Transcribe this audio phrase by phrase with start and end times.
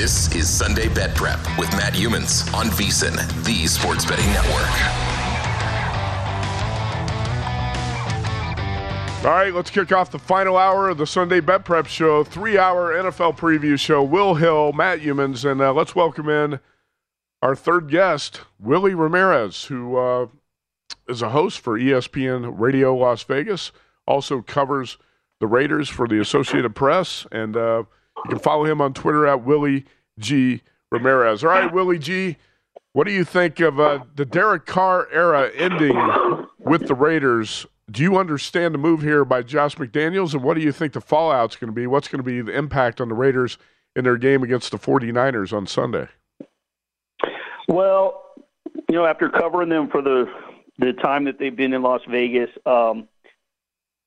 [0.00, 4.70] This is Sunday Bet Prep with Matt Youmans on VSIN, the Sports Betting Network.
[9.24, 12.22] All right, let's kick off the final hour of the Sunday Bet Prep Show.
[12.22, 14.00] Three-hour NFL preview show.
[14.00, 16.60] Will Hill, Matt Youmans, and uh, let's welcome in
[17.42, 20.26] our third guest, Willie Ramirez, who uh,
[21.08, 23.72] is a host for ESPN Radio Las Vegas.
[24.06, 24.96] Also covers
[25.40, 27.82] the Raiders for the Associated Press, and uh,
[28.24, 29.84] you can follow him on Twitter at Willie
[30.18, 31.44] G Ramirez.
[31.44, 32.36] All right, Willie G,
[32.92, 35.96] what do you think of uh, the Derek Carr era ending
[36.58, 37.66] with the Raiders?
[37.90, 41.00] Do you understand the move here by Josh McDaniels, and what do you think the
[41.00, 41.86] fallout's going to be?
[41.86, 43.56] What's going to be the impact on the Raiders
[43.96, 46.08] in their game against the 49ers on Sunday?
[47.68, 48.24] Well,
[48.88, 50.26] you know, after covering them for the
[50.78, 53.08] the time that they've been in Las Vegas, um,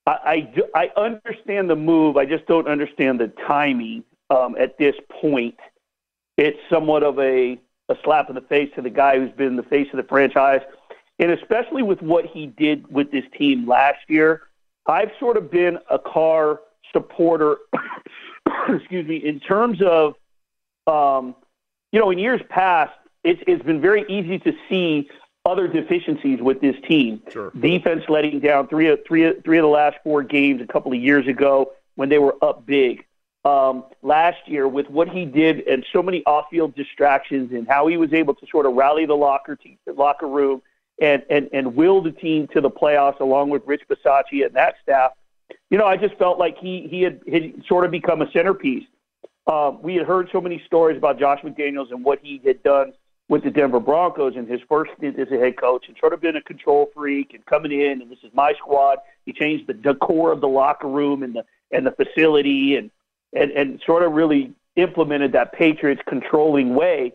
[0.06, 2.16] I, I, I understand the move.
[2.16, 5.58] I just don't understand the timing um, at this point.
[6.36, 7.58] It's somewhat of a,
[7.88, 10.62] a slap in the face to the guy who's been the face of the franchise.
[11.18, 14.42] And especially with what he did with this team last year,
[14.86, 16.60] I've sort of been a Carr
[16.92, 17.58] supporter,
[18.68, 20.14] excuse me, in terms of,
[20.86, 21.36] um,
[21.92, 22.92] you know, in years past,
[23.22, 25.08] it's, it's been very easy to see
[25.44, 27.22] other deficiencies with this team.
[27.30, 27.50] Sure.
[27.58, 30.98] Defense letting down three of three three of the last four games a couple of
[30.98, 33.04] years ago when they were up big.
[33.44, 37.96] Um, last year with what he did and so many off-field distractions and how he
[37.96, 40.62] was able to sort of rally the locker team, the locker room
[41.00, 44.76] and and and will the team to the playoffs along with Rich Bisaccia and that
[44.82, 45.12] staff.
[45.70, 48.84] You know, I just felt like he he had, had sort of become a centerpiece.
[49.46, 52.92] Uh, we had heard so many stories about Josh McDaniels and what he had done
[53.32, 56.20] with the Denver Broncos in his first stint as a head coach and sort of
[56.20, 58.98] been a control freak and coming in and this is my squad.
[59.24, 62.90] He changed the decor of the locker room and the and the facility and
[63.32, 67.14] and, and sort of really implemented that Patriots controlling way.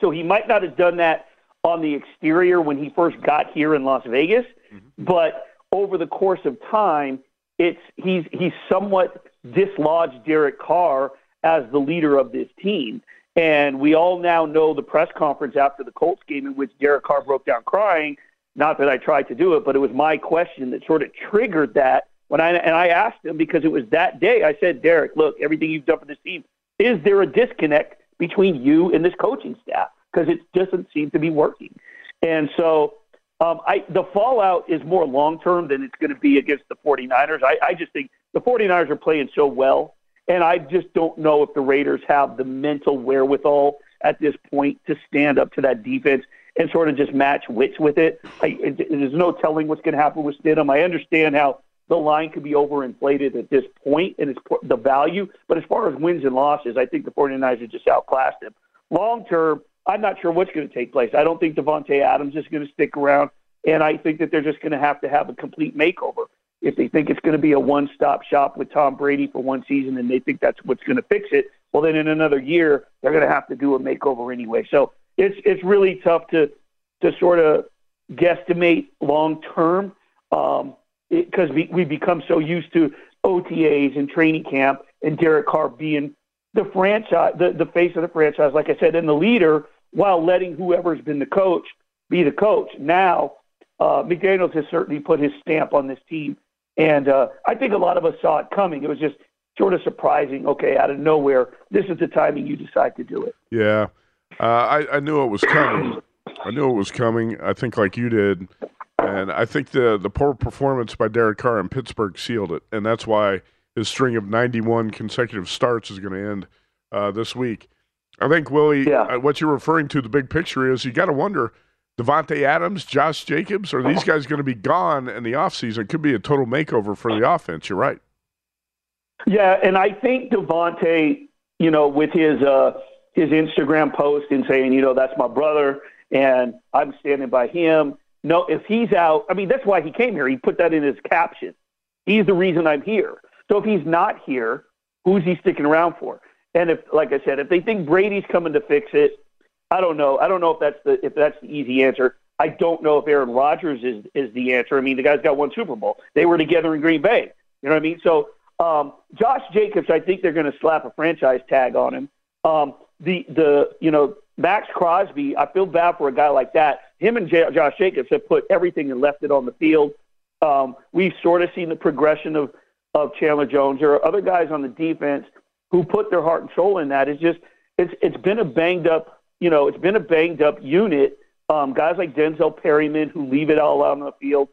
[0.00, 1.26] So he might not have done that
[1.62, 5.04] on the exterior when he first got here in Las Vegas, mm-hmm.
[5.04, 7.18] but over the course of time,
[7.58, 11.12] it's he's he's somewhat dislodged Derek Carr
[11.42, 13.02] as the leader of this team.
[13.36, 17.04] And we all now know the press conference after the Colts game in which Derek
[17.04, 18.16] Carr broke down crying.
[18.54, 21.10] Not that I tried to do it, but it was my question that sort of
[21.14, 24.42] triggered that when I and I asked him because it was that day.
[24.42, 26.44] I said, Derek, look, everything you've done for this team,
[26.78, 29.88] is there a disconnect between you and this coaching staff?
[30.12, 31.78] Because it doesn't seem to be working.
[32.22, 32.94] And so
[33.40, 36.76] um, I, the fallout is more long term than it's going to be against the
[36.76, 37.42] 49ers.
[37.42, 39.95] I, I just think the 49ers are playing so well
[40.28, 44.80] and I just don't know if the Raiders have the mental wherewithal at this point
[44.86, 46.24] to stand up to that defense
[46.58, 48.20] and sort of just match wits with it.
[48.40, 50.70] I, there's no telling what's going to happen with Stidham.
[50.70, 55.28] I understand how the line could be overinflated at this point and it's the value.
[55.48, 58.54] But as far as wins and losses, I think the 49ers have just outclassed them.
[58.90, 61.10] Long term, I'm not sure what's going to take place.
[61.16, 63.30] I don't think Davante Adams is going to stick around,
[63.66, 66.26] and I think that they're just going to have to have a complete makeover.
[66.66, 69.64] If they think it's going to be a one-stop shop with Tom Brady for one
[69.68, 72.84] season, and they think that's what's going to fix it, well, then in another year
[73.02, 74.66] they're going to have to do a makeover anyway.
[74.70, 76.50] So it's it's really tough to
[77.02, 77.66] to sort of
[78.12, 79.92] guesstimate long term.
[80.32, 80.74] Um,
[81.08, 82.92] because we, we become so used to
[83.24, 86.14] OTAs and training camp and Derek Carr being
[86.54, 90.24] the franchise, the, the face of the franchise, like I said, and the leader while
[90.24, 91.66] letting whoever's been the coach
[92.08, 92.70] be the coach.
[92.78, 93.34] Now,
[93.78, 96.36] uh, McDaniels has certainly put his stamp on this team.
[96.76, 98.82] And uh, I think a lot of us saw it coming.
[98.82, 99.16] It was just
[99.56, 100.46] sort of surprising.
[100.46, 103.34] Okay, out of nowhere, this is the timing you decide to do it.
[103.50, 103.86] Yeah,
[104.38, 106.00] uh, I, I knew it was coming.
[106.44, 107.40] I knew it was coming.
[107.40, 108.48] I think, like you did,
[108.98, 112.84] and I think the the poor performance by Derek Carr in Pittsburgh sealed it, and
[112.84, 113.42] that's why
[113.74, 116.46] his string of 91 consecutive starts is going to end
[116.92, 117.68] uh, this week.
[118.18, 119.02] I think Willie, yeah.
[119.02, 121.52] uh, what you're referring to, the big picture is you got to wonder.
[121.98, 125.78] Davante Adams, Josh Jacobs, are these guys going to be gone in the offseason?
[125.78, 127.68] It could be a total makeover for the offense.
[127.68, 127.98] You're right.
[129.26, 131.28] Yeah, and I think Davante,
[131.58, 132.74] you know, with his uh,
[133.14, 137.96] his Instagram post and saying, you know, that's my brother, and I'm standing by him,
[138.22, 140.28] no, if he's out, I mean, that's why he came here.
[140.28, 141.54] He put that in his caption.
[142.06, 143.18] He's the reason I'm here.
[143.48, 144.64] So if he's not here,
[145.04, 146.20] who's he sticking around for?
[146.52, 149.24] And if, like I said, if they think Brady's coming to fix it,
[149.70, 150.18] I don't know.
[150.18, 152.16] I don't know if that's the if that's the easy answer.
[152.38, 154.78] I don't know if Aaron Rodgers is is the answer.
[154.78, 155.98] I mean, the guy's got one Super Bowl.
[156.14, 157.32] They were together in Green Bay.
[157.62, 158.00] You know what I mean?
[158.02, 158.28] So
[158.58, 162.08] um, Josh Jacobs, I think they're going to slap a franchise tag on him.
[162.44, 166.80] Um, the the you know Maxx Crosby, I feel bad for a guy like that.
[166.98, 169.92] Him and J- Josh Jacobs have put everything and left it on the field.
[170.42, 172.52] Um, we've sort of seen the progression of,
[172.94, 173.80] of Chandler Jones.
[173.80, 175.26] There are other guys on the defense
[175.70, 177.08] who put their heart and soul in that.
[177.08, 177.38] It's just
[177.78, 181.18] it's it's been a banged up, you know, it's been a banged up unit.
[181.48, 184.48] Um, guys like Denzel Perryman who leave it all out on the field.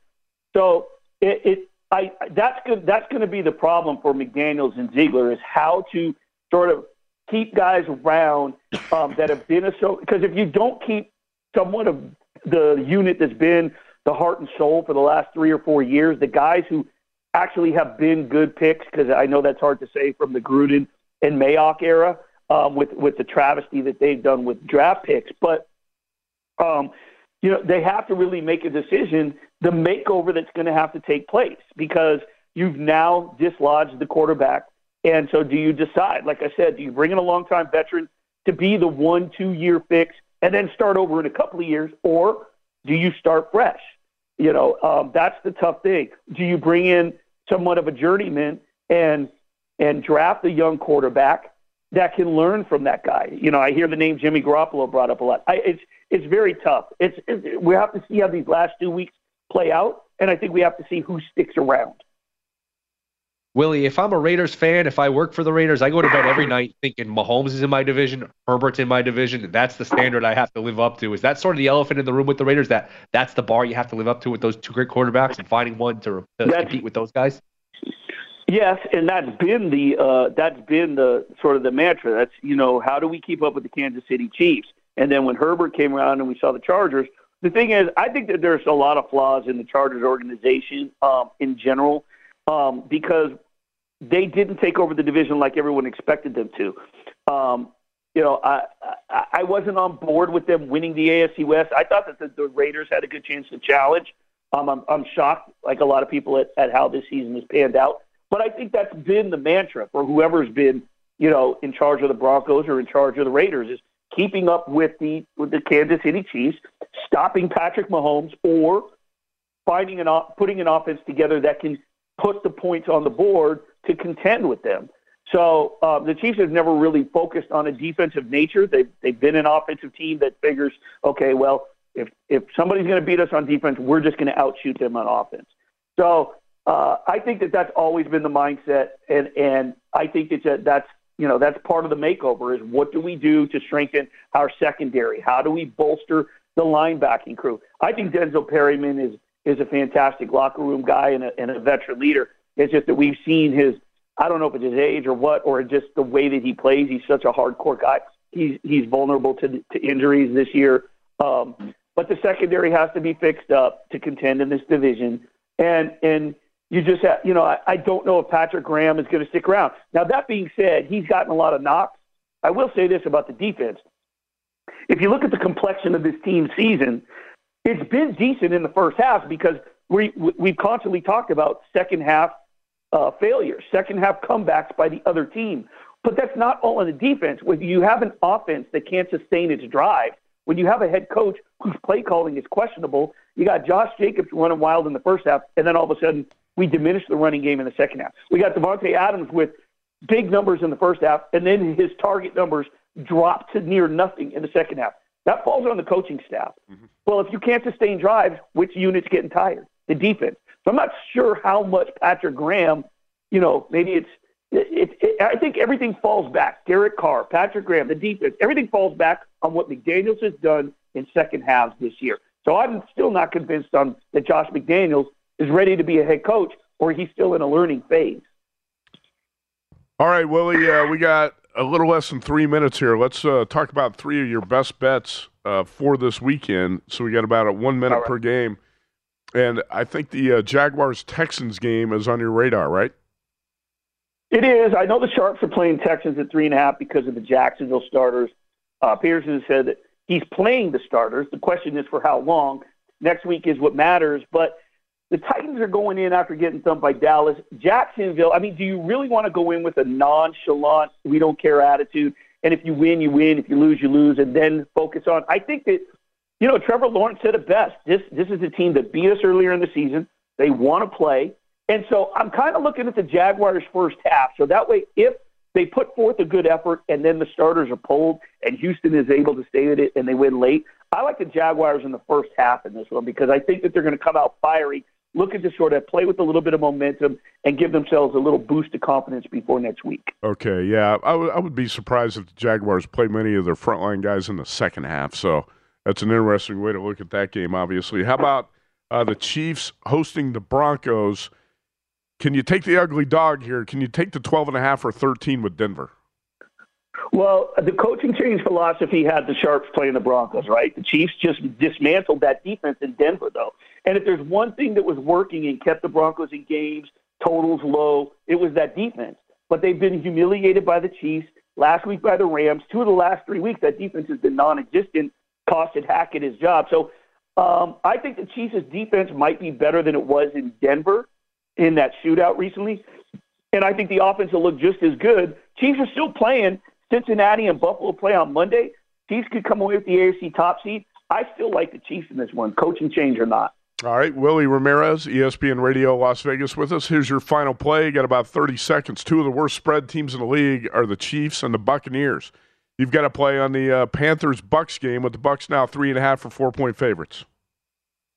[0.56, 0.88] So
[1.22, 2.86] it, it I that's good.
[2.86, 6.16] That's going to be the problem for McDaniels and Ziegler is how to
[6.52, 6.86] sort of
[7.30, 8.54] keep guys around
[8.92, 11.12] um, that have been a so because if you don't keep
[11.56, 12.04] somewhat of
[12.46, 13.74] the unit that's been
[14.06, 16.86] the heart and soul for the last three or four years, the guys who
[17.34, 20.88] actually have been good picks, because I know that's hard to say from the Gruden
[21.22, 22.18] and Mayock era
[22.50, 25.68] um, with with the travesty that they've done with draft picks, but
[26.60, 26.92] um,
[27.42, 29.36] you know they have to really make a decision.
[29.62, 32.20] The makeover that's going to have to take place because
[32.54, 34.66] you've now dislodged the quarterback
[35.04, 38.08] and so, do you decide, like I said, do you bring in a long-time veteran
[38.46, 41.92] to be the one, two-year fix and then start over in a couple of years,
[42.04, 42.48] or
[42.86, 43.80] do you start fresh?
[44.38, 46.10] You know, um, that's the tough thing.
[46.34, 47.14] Do you bring in
[47.50, 48.60] somewhat of a journeyman
[48.90, 49.30] and
[49.80, 51.53] and draft a young quarterback
[51.94, 53.30] that can learn from that guy?
[53.32, 55.44] You know, I hear the name Jimmy Garoppolo brought up a lot.
[55.48, 56.86] I, it's it's very tough.
[57.00, 59.14] It's, it's we have to see how these last two weeks
[59.52, 61.94] play out, and I think we have to see who sticks around.
[63.56, 66.10] Willie, if I'm a Raiders fan, if I work for the Raiders, I go to
[66.10, 69.52] bed every night thinking Mahomes is in my division, Herbert's in my division.
[69.52, 71.14] That's the standard I have to live up to.
[71.14, 72.70] Is that sort of the elephant in the room with the Raiders?
[72.70, 75.38] That that's the bar you have to live up to with those two great quarterbacks
[75.38, 77.40] and finding one to, to compete with those guys.
[78.48, 82.14] Yes, and that's been the uh, that's been the sort of the mantra.
[82.14, 84.68] That's you know how do we keep up with the Kansas City Chiefs?
[84.98, 87.08] And then when Herbert came around and we saw the Chargers,
[87.42, 90.92] the thing is, I think that there's a lot of flaws in the Chargers organization
[91.02, 92.06] um, in general
[92.48, 93.32] um, because
[94.02, 96.76] they didn't take over the division like everyone expected them to.
[97.34, 97.70] Um,
[98.14, 98.64] you know, I,
[99.10, 101.72] I I wasn't on board with them winning the AFC West.
[101.76, 104.14] I thought that the, the Raiders had a good chance to challenge.
[104.52, 107.44] Um, I'm, I'm shocked, like a lot of people, at, at how this season has
[107.50, 108.03] panned out.
[108.34, 110.82] But I think that's been the mantra for whoever's been,
[111.20, 113.80] you know, in charge of the Broncos or in charge of the Raiders is
[114.16, 116.58] keeping up with the with the Kansas City Chiefs,
[117.06, 118.86] stopping Patrick Mahomes, or
[119.68, 121.78] finding an putting an offense together that can
[122.18, 124.90] put the points on the board to contend with them.
[125.32, 128.66] So uh, the Chiefs have never really focused on a defensive nature.
[128.66, 130.74] They've they've been an offensive team that figures,
[131.04, 134.40] okay, well, if if somebody's going to beat us on defense, we're just going to
[134.40, 135.46] outshoot them on offense.
[136.00, 136.34] So
[136.66, 140.88] uh, I think that that's always been the mindset, and and I think that that's
[141.18, 144.50] you know that's part of the makeover is what do we do to strengthen our
[144.60, 145.20] secondary?
[145.20, 147.62] How do we bolster the linebacking crew?
[147.82, 149.16] I think Denzel Perryman is
[149.46, 152.30] is a fantastic locker room guy and a, and a veteran leader.
[152.56, 153.76] It's just that we've seen his,
[154.18, 156.54] I don't know if it's his age or what, or just the way that he
[156.54, 156.88] plays.
[156.88, 158.00] He's such a hardcore guy.
[158.32, 160.86] He's he's vulnerable to to injuries this year.
[161.20, 165.28] Um, but the secondary has to be fixed up to contend in this division.
[165.60, 166.36] And and
[166.74, 169.30] you just have, you know, I, I don't know if Patrick Graham is going to
[169.30, 169.74] stick around.
[169.94, 172.00] Now, that being said, he's gotten a lot of knocks.
[172.42, 173.78] I will say this about the defense.
[174.90, 177.04] If you look at the complexion of this team season,
[177.64, 179.58] it's been decent in the first half because
[179.90, 182.32] we, we've constantly talked about second half
[182.92, 185.70] uh, failures, second half comebacks by the other team.
[186.04, 187.44] But that's not all in the defense.
[187.44, 190.14] When you have an offense that can't sustain its drive,
[190.46, 194.30] when you have a head coach whose play calling is questionable, you got Josh Jacobs
[194.34, 197.16] running wild in the first half, and then all of a sudden we diminished the
[197.16, 198.14] running game in the second half.
[198.32, 199.52] We got Davante Adams with
[200.08, 202.68] big numbers in the first half, and then his target numbers
[203.04, 204.94] dropped to near nothing in the second half.
[205.26, 206.54] That falls on the coaching staff.
[206.72, 206.86] Mm-hmm.
[207.06, 209.66] Well, if you can't sustain drives, which unit's getting tired?
[209.88, 210.36] The defense.
[210.64, 212.86] So I'm not sure how much Patrick Graham,
[213.32, 214.10] you know, maybe it's
[214.52, 216.66] it, it, I think everything falls back.
[216.66, 221.08] Derek Carr, Patrick Graham, the defense, everything falls back on what McDaniels has done in
[221.14, 222.20] second halves this year.
[222.46, 225.08] So I'm still not convinced on that Josh McDaniels
[225.40, 228.22] is ready to be a head coach or he's still in a learning phase.
[230.00, 232.98] All right, Willie, uh, we got a little less than three minutes here.
[232.98, 236.82] Let's uh, talk about three of your best bets uh, for this weekend.
[236.90, 238.06] So we got about a one minute right.
[238.06, 238.58] per game.
[239.34, 242.92] And I think the uh, Jaguars Texans game is on your radar, right?
[244.30, 244.74] It is.
[244.76, 247.22] I know the Sharps are playing Texans at three and a half because of the
[247.22, 248.32] Jacksonville starters.
[248.82, 251.28] Uh, Pederson said that he's playing the starters.
[251.32, 252.64] The question is for how long.
[253.00, 254.24] Next week is what matters.
[254.32, 254.58] But
[255.14, 257.38] the Titans are going in after getting thumped by Dallas.
[257.60, 261.40] Jacksonville, I mean, do you really want to go in with a nonchalant, we don't
[261.40, 262.16] care attitude?
[262.42, 263.38] And if you win, you win.
[263.38, 265.24] If you lose, you lose, and then focus on.
[265.30, 265.82] I think that,
[266.40, 267.76] you know, Trevor Lawrence said it best.
[267.86, 270.08] This this is a team that beat us earlier in the season.
[270.40, 271.34] They want to play.
[271.70, 274.32] And so I'm kind of looking at the Jaguars' first half.
[274.36, 275.14] So that way, if
[275.54, 279.12] they put forth a good effort and then the starters are pulled and Houston is
[279.12, 282.02] able to stay with it and they win late, I like the Jaguars in the
[282.08, 284.86] first half in this one because I think that they're going to come out fiery,
[285.14, 288.20] looking to sort of play with a little bit of momentum and give themselves a
[288.20, 290.14] little boost of confidence before next week.
[290.24, 290.98] Okay, yeah.
[291.04, 294.30] I, w- I would be surprised if the Jaguars play many of their frontline guys
[294.30, 295.14] in the second half.
[295.14, 295.46] So
[295.86, 298.04] that's an interesting way to look at that game, obviously.
[298.04, 298.50] How about
[298.90, 301.30] uh, the Chiefs hosting the Broncos?
[302.20, 303.66] Can you take the ugly dog here?
[303.66, 305.92] Can you take the 12 and a half or 13 with Denver?
[307.14, 310.76] Well, the coaching change philosophy had the Sharps playing the Broncos, right?
[310.76, 313.54] The Chiefs just dismantled that defense in Denver, though.
[313.86, 316.90] And if there's one thing that was working and kept the Broncos in games,
[317.24, 319.16] totals low, it was that defense.
[319.48, 322.64] But they've been humiliated by the Chiefs, last week by the Rams.
[322.72, 325.14] Two of the last three weeks, that defense has been non existent,
[325.48, 326.66] costed Hackett his job.
[326.72, 326.90] So
[327.38, 331.08] um, I think the Chiefs' defense might be better than it was in Denver
[331.58, 332.84] in that shootout recently.
[333.52, 335.36] And I think the offense will look just as good.
[335.58, 336.60] Chiefs are still playing.
[336.94, 338.72] Cincinnati and Buffalo play on Monday.
[339.10, 340.86] Chiefs could come away with the AFC top seed.
[341.10, 343.54] I still like the Chiefs in this one, coaching change or not.
[343.84, 346.88] All right, Willie Ramirez, ESPN Radio Las Vegas with us.
[346.88, 347.86] Here's your final play.
[347.86, 349.04] You got about 30 seconds.
[349.04, 352.32] Two of the worst spread teams in the league are the Chiefs and the Buccaneers.
[352.78, 355.90] You've got to play on the uh, Panthers Bucks game with the Bucks now three
[355.90, 357.26] and a half for four point favorites.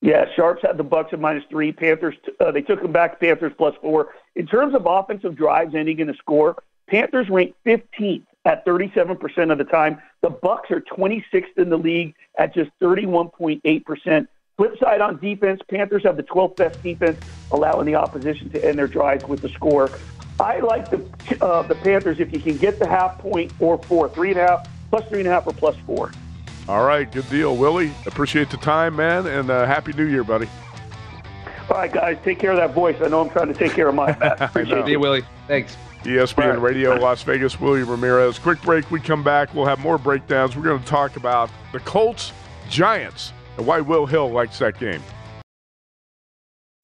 [0.03, 1.73] Yeah, Sharps had the Bucks at minus three.
[1.73, 3.19] Panthers uh, they took them back.
[3.19, 4.11] Panthers plus four.
[4.37, 9.59] In terms of offensive drives ending in a score, Panthers ranked 15th at 37% of
[9.59, 10.01] the time.
[10.23, 14.29] The Bucks are 26th in the league at just 31.8%.
[14.57, 18.79] Flip side on defense, Panthers have the 12th best defense, allowing the opposition to end
[18.79, 19.91] their drives with the score.
[20.39, 21.05] I like the
[21.41, 24.47] uh, the Panthers if you can get the half point or four, three and a
[24.47, 26.13] half, plus three and a half or plus four.
[26.69, 27.93] All right, good deal, Willie.
[28.07, 30.49] Appreciate the time, man, and uh, happy New Year, buddy.
[31.71, 32.97] All right, guys, take care of that voice.
[33.03, 34.17] I know I'm trying to take care of mine.
[34.21, 35.25] Appreciate you, Willie.
[35.49, 35.77] Thanks.
[36.07, 36.61] ESPN right.
[36.61, 38.39] Radio Las Vegas, William Ramirez.
[38.39, 38.91] Quick break.
[38.91, 39.55] We come back.
[39.55, 40.57] We'll have more breakdowns.
[40.57, 42.33] We're going to talk about the Colts
[42.69, 45.03] Giants and why Will Hill likes that game.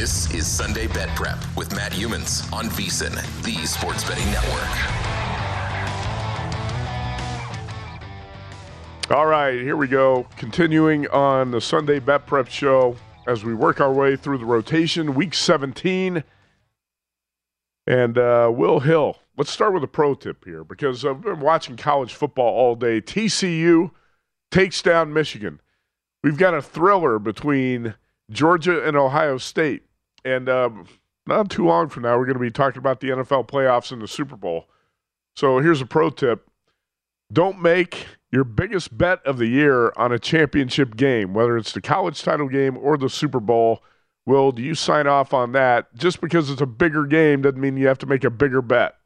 [0.00, 4.70] This is Sunday Bet Prep with Matt Youmans on VSIN, the Sports Betting Network.
[9.14, 10.26] All right, here we go.
[10.38, 15.14] Continuing on the Sunday Bet Prep show as we work our way through the rotation,
[15.14, 16.24] week 17.
[17.86, 21.76] And uh, Will Hill, let's start with a pro tip here because I've been watching
[21.76, 23.02] college football all day.
[23.02, 23.90] TCU
[24.50, 25.60] takes down Michigan.
[26.24, 27.96] We've got a thriller between
[28.30, 29.82] Georgia and Ohio State.
[30.24, 30.86] And um,
[31.26, 34.02] not too long from now, we're going to be talking about the NFL playoffs and
[34.02, 34.66] the Super Bowl.
[35.36, 36.46] So here's a pro tip
[37.32, 41.80] don't make your biggest bet of the year on a championship game, whether it's the
[41.80, 43.82] college title game or the Super Bowl.
[44.26, 45.94] Will, do you sign off on that?
[45.94, 48.96] Just because it's a bigger game doesn't mean you have to make a bigger bet.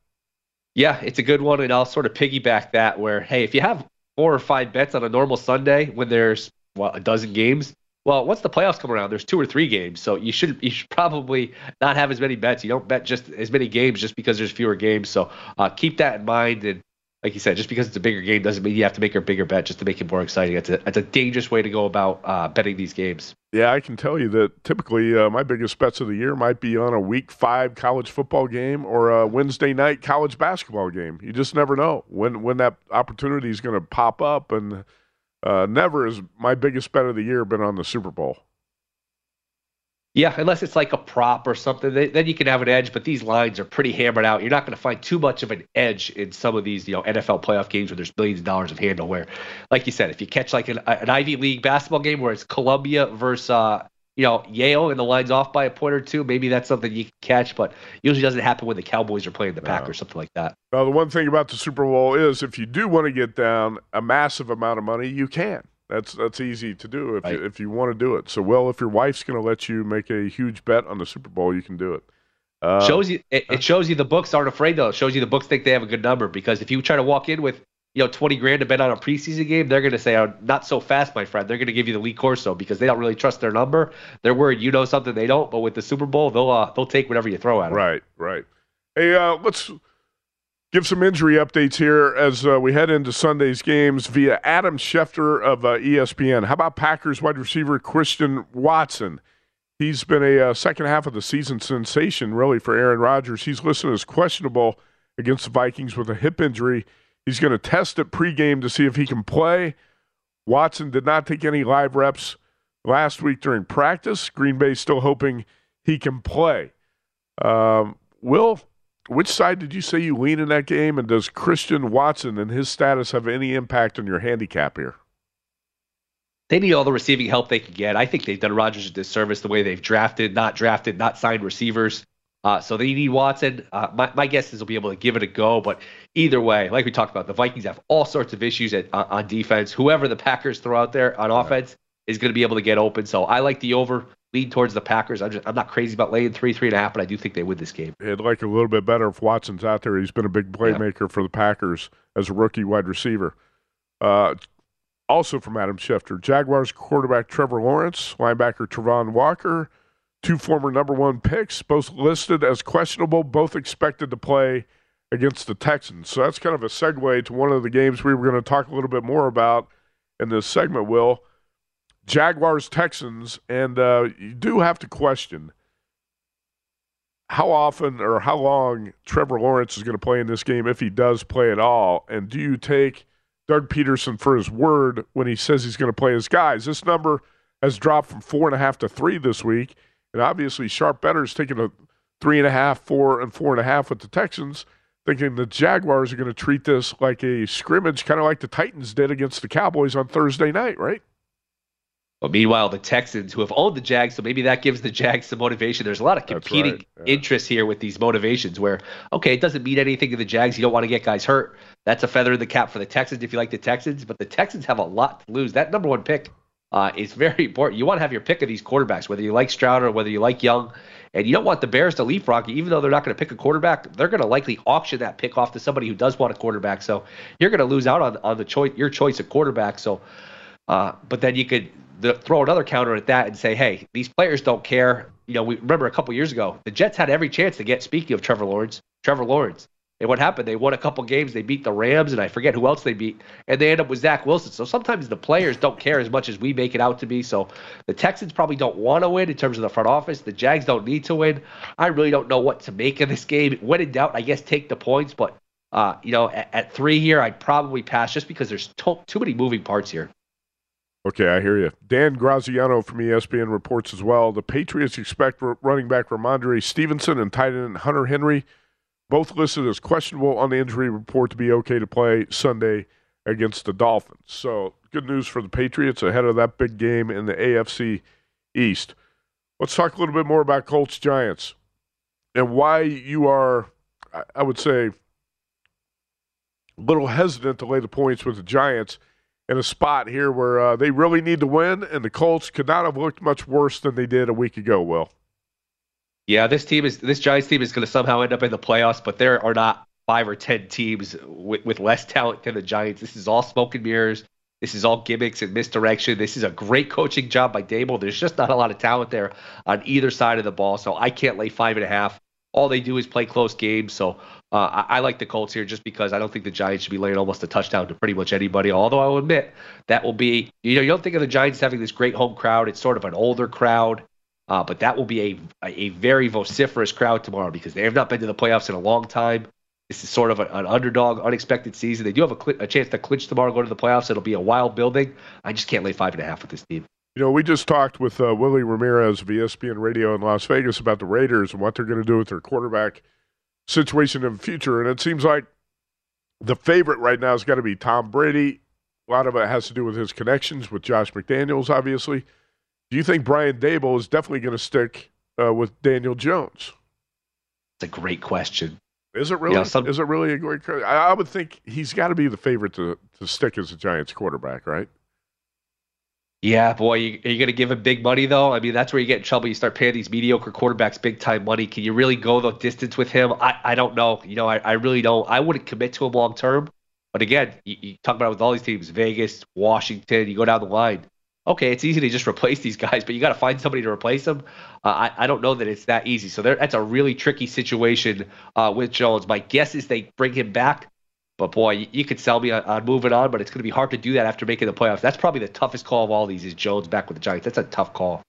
[0.74, 2.98] Yeah, it's a good one, and I'll sort of piggyback that.
[2.98, 6.50] Where hey, if you have four or five bets on a normal Sunday when there's
[6.76, 10.00] well a dozen games, well, once the playoffs come around, there's two or three games,
[10.00, 12.62] so you should you should probably not have as many bets.
[12.62, 15.08] You don't bet just as many games just because there's fewer games.
[15.08, 16.64] So uh, keep that in mind.
[16.64, 16.82] And
[17.22, 19.14] like you said, just because it's a bigger game doesn't mean you have to make
[19.14, 20.54] a bigger bet just to make it more exciting.
[20.54, 23.34] It's a it's a dangerous way to go about uh, betting these games.
[23.52, 26.60] Yeah, I can tell you that typically uh, my biggest bets of the year might
[26.60, 31.18] be on a week five college football game or a Wednesday night college basketball game.
[31.22, 34.84] You just never know when when that opportunity is going to pop up, and
[35.44, 38.38] uh, never has my biggest bet of the year been on the Super Bowl.
[40.14, 42.92] Yeah, unless it's like a prop or something, then you can have an edge.
[42.92, 44.42] But these lines are pretty hammered out.
[44.42, 46.94] You're not going to find too much of an edge in some of these, you
[46.94, 49.08] know, NFL playoff games where there's billions of dollars of handle.
[49.08, 49.26] Where,
[49.72, 52.44] like you said, if you catch like an, an Ivy League basketball game where it's
[52.44, 56.22] Columbia versus, uh, you know, Yale and the line's off by a point or two,
[56.22, 57.56] maybe that's something you can catch.
[57.56, 57.72] But
[58.02, 60.54] usually doesn't happen when the Cowboys are playing the Packers, or something like that.
[60.72, 63.34] Now, the one thing about the Super Bowl is if you do want to get
[63.34, 65.66] down a massive amount of money, you can.
[65.88, 68.30] That's that's easy to do if you, if you want to do it.
[68.30, 71.06] So, well, if your wife's going to let you make a huge bet on the
[71.06, 72.02] Super Bowl, you can do it.
[72.62, 74.88] Uh, shows you it, it shows you the books aren't afraid though.
[74.88, 76.96] It shows you the books think they have a good number because if you try
[76.96, 77.60] to walk in with
[77.94, 80.32] you know twenty grand to bet on a preseason game, they're going to say, oh,
[80.42, 82.86] "Not so fast, my friend." They're going to give you the Lee Corso because they
[82.86, 83.92] don't really trust their number.
[84.22, 85.50] They're worried you know something they don't.
[85.50, 87.76] But with the Super Bowl, they'll uh, they'll take whatever you throw at them.
[87.76, 88.44] Right, right.
[88.94, 89.70] Hey, uh, let's
[90.72, 95.40] give some injury updates here as uh, we head into Sunday's games via Adam Schefter
[95.40, 96.46] of uh, ESPN.
[96.46, 99.20] How about Packers wide receiver Christian Watson?
[99.78, 103.44] He's been a uh, second half of the season sensation, really, for Aaron Rodgers.
[103.44, 104.78] He's listed as questionable
[105.18, 106.84] against the Vikings with a hip injury.
[107.26, 109.74] He's going to test it pregame to see if he can play.
[110.46, 112.36] Watson did not take any live reps
[112.84, 114.28] last week during practice.
[114.28, 115.44] Green Bay still hoping
[115.82, 116.72] he can play.
[117.42, 118.60] Um, Will,
[119.08, 120.98] which side did you say you lean in that game?
[120.98, 124.96] And does Christian Watson and his status have any impact on your handicap here?
[126.50, 127.96] They need all the receiving help they can get.
[127.96, 131.42] I think they've done Rodgers a disservice the way they've drafted, not drafted, not signed
[131.42, 132.04] receivers.
[132.44, 133.66] Uh, so they need Watson.
[133.72, 135.62] Uh, my, my guess is they'll be able to give it a go.
[135.62, 135.80] But
[136.14, 139.06] either way, like we talked about, the Vikings have all sorts of issues at, uh,
[139.08, 139.72] on defense.
[139.72, 141.76] Whoever the Packers throw out there on offense
[142.06, 143.06] is going to be able to get open.
[143.06, 144.04] So I like the over
[144.34, 145.22] lead towards the Packers.
[145.22, 147.16] I'm, just, I'm not crazy about laying three, three and a half, but I do
[147.16, 147.94] think they win this game.
[148.04, 149.96] I'd like a little bit better if Watson's out there.
[149.96, 151.06] He's been a big playmaker yeah.
[151.06, 153.36] for the Packers as a rookie wide receiver.
[154.00, 154.34] Uh,
[155.08, 159.70] also from Adam Schefter, Jaguars quarterback Trevor Lawrence, linebacker Travon Walker,
[160.24, 164.64] two former number one picks, both listed as questionable, both expected to play
[165.12, 166.08] against the Texans.
[166.08, 168.48] So that's kind of a segue to one of the games we were going to
[168.48, 169.68] talk a little bit more about
[170.18, 171.22] in this segment, Will.
[172.06, 175.52] Jaguars Texans, and uh, you do have to question
[177.30, 180.80] how often or how long Trevor Lawrence is going to play in this game if
[180.80, 182.04] he does play at all.
[182.08, 183.06] And do you take
[183.48, 186.66] Doug Pederson for his word when he says he's going to play his guys?
[186.66, 187.22] This number
[187.62, 189.74] has dropped from four and a half to three this week.
[190.14, 191.70] And obviously, Sharp Bettor is taking a
[192.20, 194.64] three and a half, four, and four and a half with the Texans,
[195.04, 198.48] thinking the Jaguars are going to treat this like a scrimmage, kind of like the
[198.48, 201.02] Titans did against the Cowboys on Thursday night, right?
[202.20, 205.26] But meanwhile, the Texans, who have owned the Jags, so maybe that gives the Jags
[205.26, 205.84] some motivation.
[205.84, 206.86] There's a lot of competing right.
[206.98, 207.12] yeah.
[207.12, 208.78] interests here with these motivations where,
[209.12, 210.56] okay, it doesn't mean anything to the Jags.
[210.56, 211.58] You don't want to get guys hurt.
[211.84, 214.04] That's a feather in the cap for the Texans if you like the Texans.
[214.04, 215.52] But the Texans have a lot to lose.
[215.52, 216.30] That number one pick
[216.74, 217.78] uh, is very important.
[217.78, 220.10] You want to have your pick of these quarterbacks, whether you like Stroud or whether
[220.10, 220.72] you like Young.
[221.14, 223.18] And you don't want the Bears to leapfrog you, even though they're not going to
[223.18, 223.92] pick a quarterback.
[223.92, 226.82] They're going to likely auction that pick off to somebody who does want a quarterback.
[226.82, 227.04] So
[227.38, 229.78] you're going to lose out on on the choice, your choice of quarterback.
[229.78, 230.00] So,
[230.66, 231.70] uh, but then you could
[232.24, 235.12] throw another counter at that and say, hey, these players don't care.
[235.26, 237.84] You know, we remember a couple years ago, the Jets had every chance to get.
[237.84, 239.68] Speaking of Trevor Lawrence, Trevor Lawrence,
[240.00, 240.48] and what happened?
[240.48, 241.32] They won a couple games.
[241.32, 243.20] They beat the Rams, and I forget who else they beat.
[243.46, 244.50] And they end up with Zach Wilson.
[244.50, 247.22] So sometimes the players don't care as much as we make it out to be.
[247.22, 247.48] So
[247.86, 250.20] the Texans probably don't want to win in terms of the front office.
[250.20, 251.40] The Jags don't need to win.
[251.78, 253.56] I really don't know what to make of this game.
[253.60, 255.14] When in doubt, I guess take the points.
[255.14, 255.36] But
[255.70, 259.20] uh, you know, at, at, three here, I'd probably pass just because there's to- too
[259.20, 260.10] many moving parts here.
[261.06, 261.70] Okay, I hear you.
[261.86, 264.32] Dan Graziano from ESPN reports as well.
[264.32, 268.44] The Patriots expect running back Rhamondre Stevenson and tight end Hunter Henry
[269.10, 272.86] both listed as questionable on the injury report to be okay to play Sunday
[273.26, 274.22] against the Dolphins.
[274.26, 278.02] So, good news for the Patriots ahead of that big game in the AFC
[278.54, 278.94] East.
[279.60, 281.54] Let's talk a little bit more about Colts Giants
[282.34, 283.70] and why you are,
[284.34, 284.92] I would say, a
[286.76, 288.98] little hesitant to lay the points with the Giants
[289.48, 292.66] in a spot here where uh, they really need to win, and the Colts could
[292.66, 295.10] not have looked much worse than they did a week ago, Will.
[296.26, 298.58] Yeah, this team is this Giants team is going to somehow end up in the
[298.58, 302.62] playoffs, but there are not five or ten teams with, with less talent than the
[302.62, 303.00] Giants.
[303.00, 304.24] This is all smoke and mirrors.
[304.60, 306.16] This is all gimmicks and misdirection.
[306.16, 308.00] This is a great coaching job by Daboll.
[308.00, 309.32] There's just not a lot of talent there
[309.66, 312.18] on either side of the ball, so I can't lay five and a half.
[312.52, 313.92] All they do is play close games.
[313.92, 314.20] So
[314.52, 316.92] uh, I, I, like the Colts here just because I don't think the Giants should
[316.92, 318.70] be laying almost a touchdown to pretty much anybody.
[318.70, 319.52] Although I will admit
[319.88, 322.34] that will be, you know, you don't think of the Giants having this great home
[322.34, 322.68] crowd.
[322.68, 324.04] It's sort of an older crowd.
[324.46, 328.08] Uh, but that will be a, a very vociferous crowd tomorrow because they have not
[328.08, 329.46] been to the playoffs in a long time.
[329.88, 332.04] This is sort of an underdog, unexpected season.
[332.04, 334.10] They do have a, cl- a chance to clinch tomorrow, go to the playoffs.
[334.10, 335.14] It'll be a wild building.
[335.44, 336.84] I just can't lay five and a half with this team.
[337.16, 340.80] You know, we just talked with uh, Willie Ramirez of ESPN Radio in Las Vegas
[340.80, 343.02] about the Raiders and what they're going to do with their quarterback
[343.68, 344.80] situation in the future.
[344.80, 345.44] And it seems like
[346.40, 348.60] the favorite right now has got to be Tom Brady.
[349.08, 352.24] A lot of it has to do with his connections with Josh McDaniels, obviously.
[352.90, 356.72] Do you think Brian Daboll is definitely going to stick uh, with Daniel Jones?
[357.76, 358.78] It's a great question.
[359.14, 359.64] Is it really?
[359.64, 360.62] some, is it really a great?
[360.68, 363.76] I, I would think he's got to be the favorite to to stick as a
[363.76, 364.88] Giants quarterback, right?
[366.42, 368.52] Yeah, boy, you, are you going to give him big money though?
[368.52, 369.48] I mean, that's where you get in trouble.
[369.48, 371.66] You start paying these mediocre quarterbacks big time money.
[371.66, 373.32] Can you really go the distance with him?
[373.40, 374.20] I, I don't know.
[374.24, 375.28] You know, I, I really don't.
[375.30, 376.68] I wouldn't commit to him long term.
[377.12, 380.28] But again, you, you talk about it with all these teams: Vegas, Washington.
[380.28, 381.06] You go down the line
[381.46, 383.90] okay, it's easy to just replace these guys, but you got to find somebody to
[383.90, 384.42] replace them.
[384.84, 386.28] Uh, I, I don't know that it's that easy.
[386.28, 388.26] So that's a really tricky situation
[388.56, 389.26] uh, with Jones.
[389.26, 390.90] My guess is they bring him back,
[391.38, 393.64] but boy, you, you could sell me on, on, moving on, but it's going to
[393.64, 395.00] be hard to do that after making the playoffs.
[395.00, 397.44] That's probably the toughest call of all these is Jones back with the Giants.
[397.44, 398.22] That's a tough call.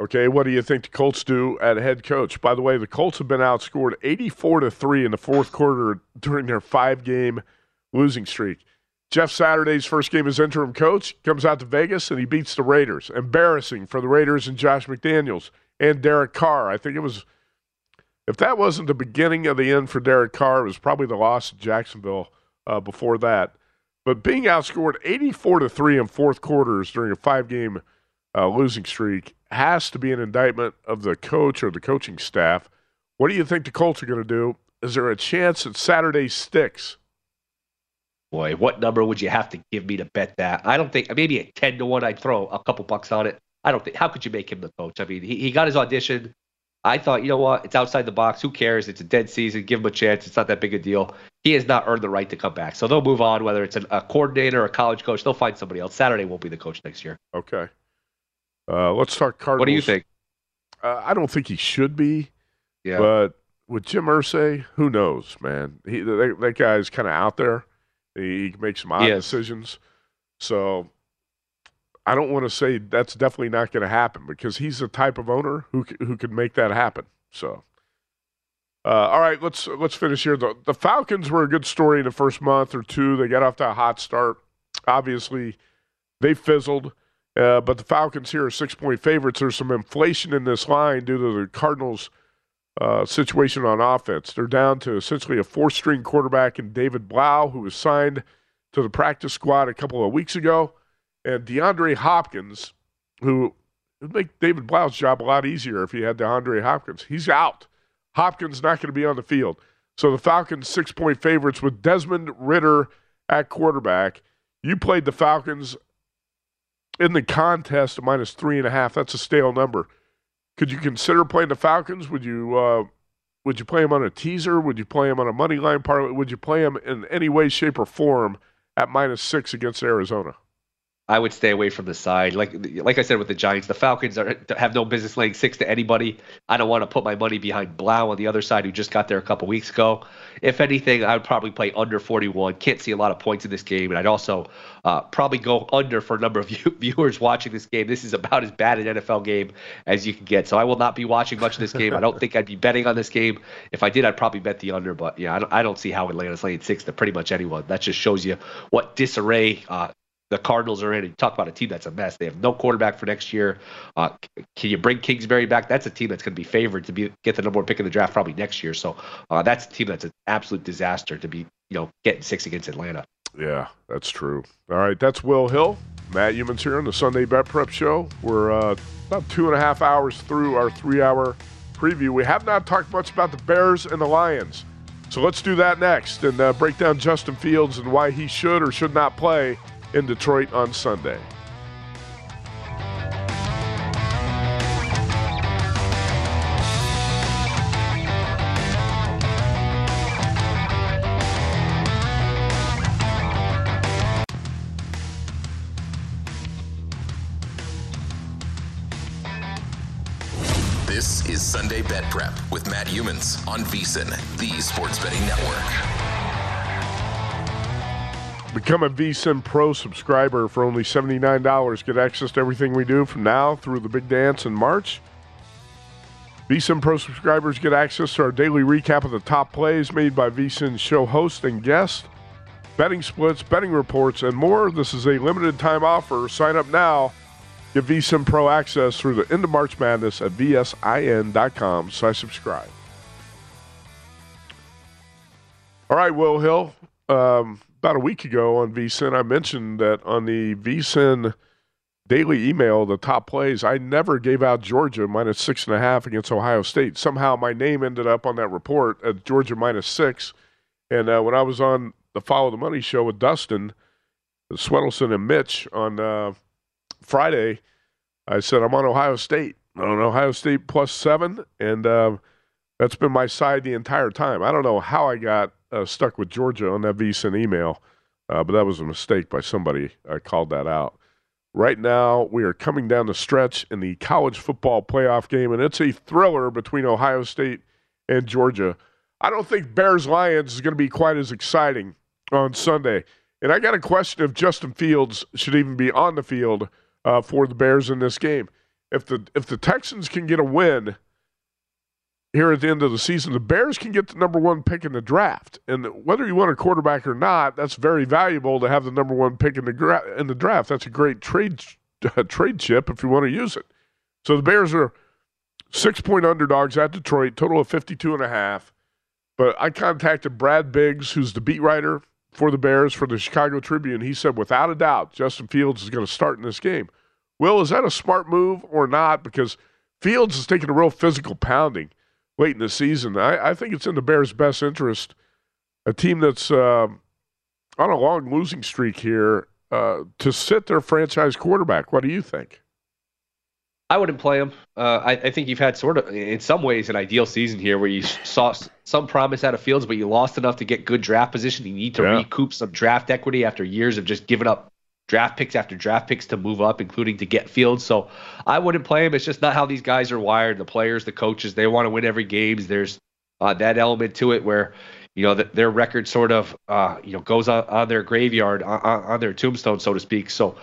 [0.00, 2.40] Okay, what do you think the Colts do at head coach?
[2.40, 6.00] By the way, the Colts have been outscored 84 to 3 in the fourth quarter
[6.18, 7.42] during their five game
[7.92, 8.58] losing streak.
[9.14, 12.64] Jeff Saturday's first game as interim coach comes out to Vegas and he beats the
[12.64, 13.12] Raiders.
[13.14, 16.68] Embarrassing for the Raiders and Josh McDaniels and Derek Carr.
[16.68, 17.24] I think it was
[18.26, 21.14] If that wasn't the beginning of the end for Derek Carr, it was probably the
[21.14, 22.32] loss to Jacksonville
[22.66, 23.54] uh, before that.
[24.04, 27.82] But being outscored 84 to 3 in fourth quarters during a five game
[28.36, 32.68] uh, losing streak has to be an indictment of the coach or the coaching staff.
[33.18, 34.56] What do you think the Colts are going to do?
[34.82, 36.96] Is there a chance that Saturday sticks?
[38.34, 40.66] Boy, what number would you have to give me to bet that?
[40.66, 43.38] I don't think maybe a ten to one I'd throw a couple bucks on it.
[43.62, 44.98] I don't think how could you make him the coach?
[44.98, 46.34] I mean, he, he got his audition.
[46.82, 48.42] I thought, you know what, it's outside the box.
[48.42, 48.88] Who cares?
[48.88, 49.62] It's a dead season.
[49.62, 50.26] Give him a chance.
[50.26, 51.14] It's not that big a deal.
[51.44, 52.74] He has not earned the right to come back.
[52.74, 55.22] So they'll move on, whether it's an, a coordinator or a college coach.
[55.22, 55.94] They'll find somebody else.
[55.94, 57.16] Saturday won't be the coach next year.
[57.36, 57.68] Okay.
[58.68, 59.60] Uh, let's talk Cardinals.
[59.60, 60.06] What do you think?
[60.82, 62.30] Uh, I don't think he should be.
[62.82, 62.98] Yeah.
[62.98, 63.28] But
[63.68, 65.78] with Jim Irsay, who knows, man?
[65.86, 67.64] He that, that guy's kind of out there.
[68.14, 69.24] He, he can make some odd Yes.
[69.24, 69.78] decisions.
[70.38, 70.90] So
[72.06, 75.18] I don't want to say that's definitely not going to happen because he's the type
[75.18, 77.06] of owner who who could make that happen.
[77.30, 77.64] So.
[78.86, 80.36] Uh, all right, let's let's finish here.
[80.36, 83.16] The, the Falcons were a good story in the first month or two.
[83.16, 84.36] They got off to a hot start.
[84.86, 85.56] Obviously,
[86.20, 86.92] they fizzled,
[87.34, 89.40] uh, but the Falcons here are six point favorites.
[89.40, 92.10] There's some inflation in this line due to the Cardinals'
[92.80, 94.32] uh, situation on offense.
[94.32, 98.22] They're down to essentially a four string quarterback in David Blough, who was signed
[98.72, 100.72] to the practice squad a couple of weeks ago,
[101.24, 102.72] and DeAndre Hopkins,
[103.20, 103.54] who
[104.00, 107.04] would make David Blough's job a lot easier if he had DeAndre Hopkins.
[107.04, 107.66] He's out.
[108.16, 109.56] Hopkins not going to be on the field.
[109.96, 112.88] So the Falcons six point favorites with Desmond Ridder
[113.28, 114.22] at quarterback.
[114.62, 115.76] You played the Falcons
[116.98, 118.94] in the contest minus three and a half.
[118.94, 119.88] That's a stale number.
[120.56, 122.08] Could you consider playing the Falcons?
[122.08, 122.84] Would you uh,
[123.44, 124.60] would you play them on a teaser?
[124.60, 126.12] Would you play them on a money line parlay?
[126.12, 128.38] Would you play them in any way, shape, or form
[128.76, 130.34] at minus six against Arizona?
[131.06, 132.34] I would stay away from the side.
[132.34, 135.58] Like like I said with the Giants, the Falcons are, have no business laying six
[135.58, 136.16] to anybody.
[136.48, 138.90] I don't want to put my money behind Blough on the other side, who just
[138.90, 140.04] got there a couple weeks ago.
[140.40, 142.54] If anything, I would probably play under 41.
[142.54, 144.46] Can't see a lot of points in this game, and I'd also
[144.82, 147.86] uh, probably go under for a number of view- viewers watching this game.
[147.86, 149.52] This is about as bad an NFL game
[149.86, 150.48] as you can get.
[150.48, 151.94] So I will not be watching much of this game.
[151.94, 153.40] I don't think I'd be betting on this game.
[153.72, 154.94] If I did, I'd probably bet the under.
[154.94, 157.64] But yeah, I don't, I don't see how Atlanta's laying six to pretty much anyone.
[157.68, 158.38] That just shows you
[158.70, 159.64] what disarray.
[159.68, 159.88] Uh,
[160.34, 161.04] the Cardinals are in.
[161.04, 162.16] You talk about a team that's a mess.
[162.16, 163.58] They have no quarterback for next year.
[163.96, 164.08] Uh,
[164.56, 165.68] can you bring Kingsbury back?
[165.68, 167.78] That's a team that's going to be favored to be get the number one pick
[167.78, 168.74] in the draft probably next year.
[168.74, 168.96] So
[169.30, 172.68] uh, that's a team that's an absolute disaster to be you know getting six against
[172.68, 173.04] Atlanta.
[173.38, 174.42] Yeah, that's true.
[174.68, 175.78] All right, that's Will Hill.
[176.12, 178.08] Matt Youmans here on the Sunday Bet Prep Show.
[178.20, 178.74] We're uh,
[179.06, 181.36] about two and a half hours through our three hour
[181.74, 182.10] preview.
[182.10, 184.64] We have not talked much about the Bears and the Lions.
[185.10, 188.62] So let's do that next and uh, break down Justin Fields and why he should
[188.62, 189.56] or should not play
[189.94, 191.18] in Detroit on Sunday.
[210.86, 215.93] This is Sunday Bet Prep with Matt Youmans on VSIN, the Sports Betting Network.
[218.54, 221.84] Become a VSIN Pro subscriber for only $79.
[221.84, 225.00] Get access to everything we do from now through the big dance in March.
[226.48, 230.30] VSIN Pro subscribers get access to our daily recap of the top plays made by
[230.30, 232.04] VSIN show host and guest,
[232.76, 234.70] betting splits, betting reports, and more.
[234.70, 236.28] This is a limited time offer.
[236.28, 237.12] Sign up now.
[237.72, 242.68] Get VSIN Pro access through the end of March Madness at vsin.com slash subscribe.
[245.90, 246.72] All right, Will Hill.
[247.08, 251.34] Um, about a week ago on VSIN, I mentioned that on the VSIN
[252.06, 256.06] daily email, the top plays, I never gave out Georgia minus six and a half
[256.06, 256.96] against Ohio State.
[256.96, 260.32] Somehow my name ended up on that report at Georgia minus six.
[260.90, 263.74] And uh, when I was on the Follow the Money show with Dustin,
[264.50, 266.32] Swedelson, and Mitch on uh,
[267.02, 267.60] Friday,
[268.26, 269.56] I said I'm on Ohio State.
[269.76, 272.16] I'm on Ohio State plus seven, and uh,
[272.78, 274.42] that's been my side the entire time.
[274.42, 277.82] I don't know how I got uh, stuck with Georgia on that VSIN email,
[278.28, 279.90] uh, but that was a mistake by somebody.
[280.08, 280.98] I called that out.
[281.52, 285.62] Right now, we are coming down the stretch in the college football playoff game, and
[285.62, 287.60] it's a thriller between Ohio State
[288.08, 288.76] and Georgia.
[289.20, 291.94] I don't think Bears Lions is going to be quite as exciting
[292.32, 293.04] on Sunday.
[293.40, 296.68] And I got a question if Justin Fields should even be on the field
[297.04, 298.48] uh, for the Bears in this game.
[298.90, 300.96] If the if the Texans can get a win
[302.34, 304.84] here at the end of the season, the Bears can get the number one pick
[304.84, 305.58] in the draft.
[305.66, 309.14] And whether you want a quarterback or not, that's very valuable to have the number
[309.14, 310.68] one pick in the gra- in the draft.
[310.68, 311.64] That's a great trade
[312.16, 313.64] uh, trade chip if you want to use it.
[314.26, 314.92] So the Bears are
[315.74, 318.72] Six point underdogs at Detroit, total of 52 and a half.
[319.36, 323.58] But I contacted Brad Biggs, who's the beat writer for the Bears for the Chicago
[323.58, 324.00] Tribune.
[324.00, 326.88] He said, without a doubt, Justin Fields is going to start in this game.
[327.40, 329.24] Will, is that a smart move or not?
[329.24, 329.56] Because
[330.00, 331.90] Fields is taking a real physical pounding
[332.38, 333.16] late in the season.
[333.16, 335.14] I, I think it's in the Bears' best interest.
[335.86, 336.88] A team that's uh,
[337.78, 341.92] on a long losing streak here uh, to sit their franchise quarterback.
[341.92, 342.62] What do you think?
[343.90, 344.52] I wouldn't play him.
[344.76, 347.78] Uh, I, I, think you've had sort of, in some ways, an ideal season here
[347.78, 351.02] where you saw some promise out of Fields, but you lost enough to get good
[351.02, 351.66] draft position.
[351.66, 352.16] You need to yeah.
[352.16, 354.72] recoup some draft equity after years of just giving up
[355.06, 357.84] draft picks after draft picks to move up, including to get Fields.
[357.84, 358.08] So
[358.46, 359.14] I wouldn't play him.
[359.14, 360.58] It's just not how these guys are wired.
[360.58, 362.58] The players, the coaches, they want to win every game.
[362.58, 362.98] There's
[363.40, 364.74] uh, that element to it where
[365.14, 368.62] you know, the, their record sort of, uh, you know, goes on, on their graveyard,
[368.62, 370.28] on, on, their tombstone, so to speak.
[370.28, 370.56] So,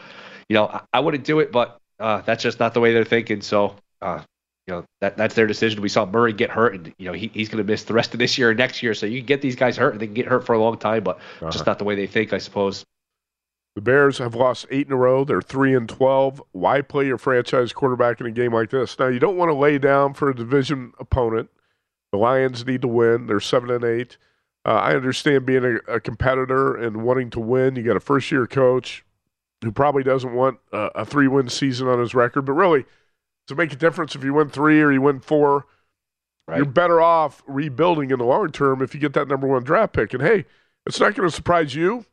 [0.50, 3.06] you know, I, I wouldn't do it, but uh, that's just not the way they're
[3.06, 3.42] thinking.
[3.42, 4.22] So, uh,
[4.68, 5.82] you know, that that's their decision.
[5.82, 8.14] We saw Murray get hurt, and you know, he, he's going to miss the rest
[8.14, 8.94] of this year and next year.
[8.94, 10.78] So you can get these guys hurt, and they can get hurt for a long
[10.78, 11.50] time, but uh-huh.
[11.50, 12.86] just not the way they think, I suppose.
[13.76, 15.24] The Bears have lost eight in a row.
[15.24, 16.42] They're three and twelve.
[16.52, 19.00] Why play your franchise quarterback in a game like this?
[19.00, 21.50] Now you don't want to lay down for a division opponent.
[22.12, 23.28] The Lions need to win.
[23.28, 24.18] They're seven and eight.
[24.66, 27.76] Uh, I understand being a, a, competitor and wanting to win.
[27.76, 29.04] You got a first year coach
[29.64, 32.86] who probably doesn't want a, a three win season on his record, but really,
[33.48, 35.66] to make a difference if you win three or you win four,
[36.48, 36.58] right.
[36.58, 39.94] you're better off rebuilding in the long term if you get that number one draft
[39.94, 40.14] pick.
[40.14, 40.46] And hey,
[40.86, 42.06] it's not going to surprise you.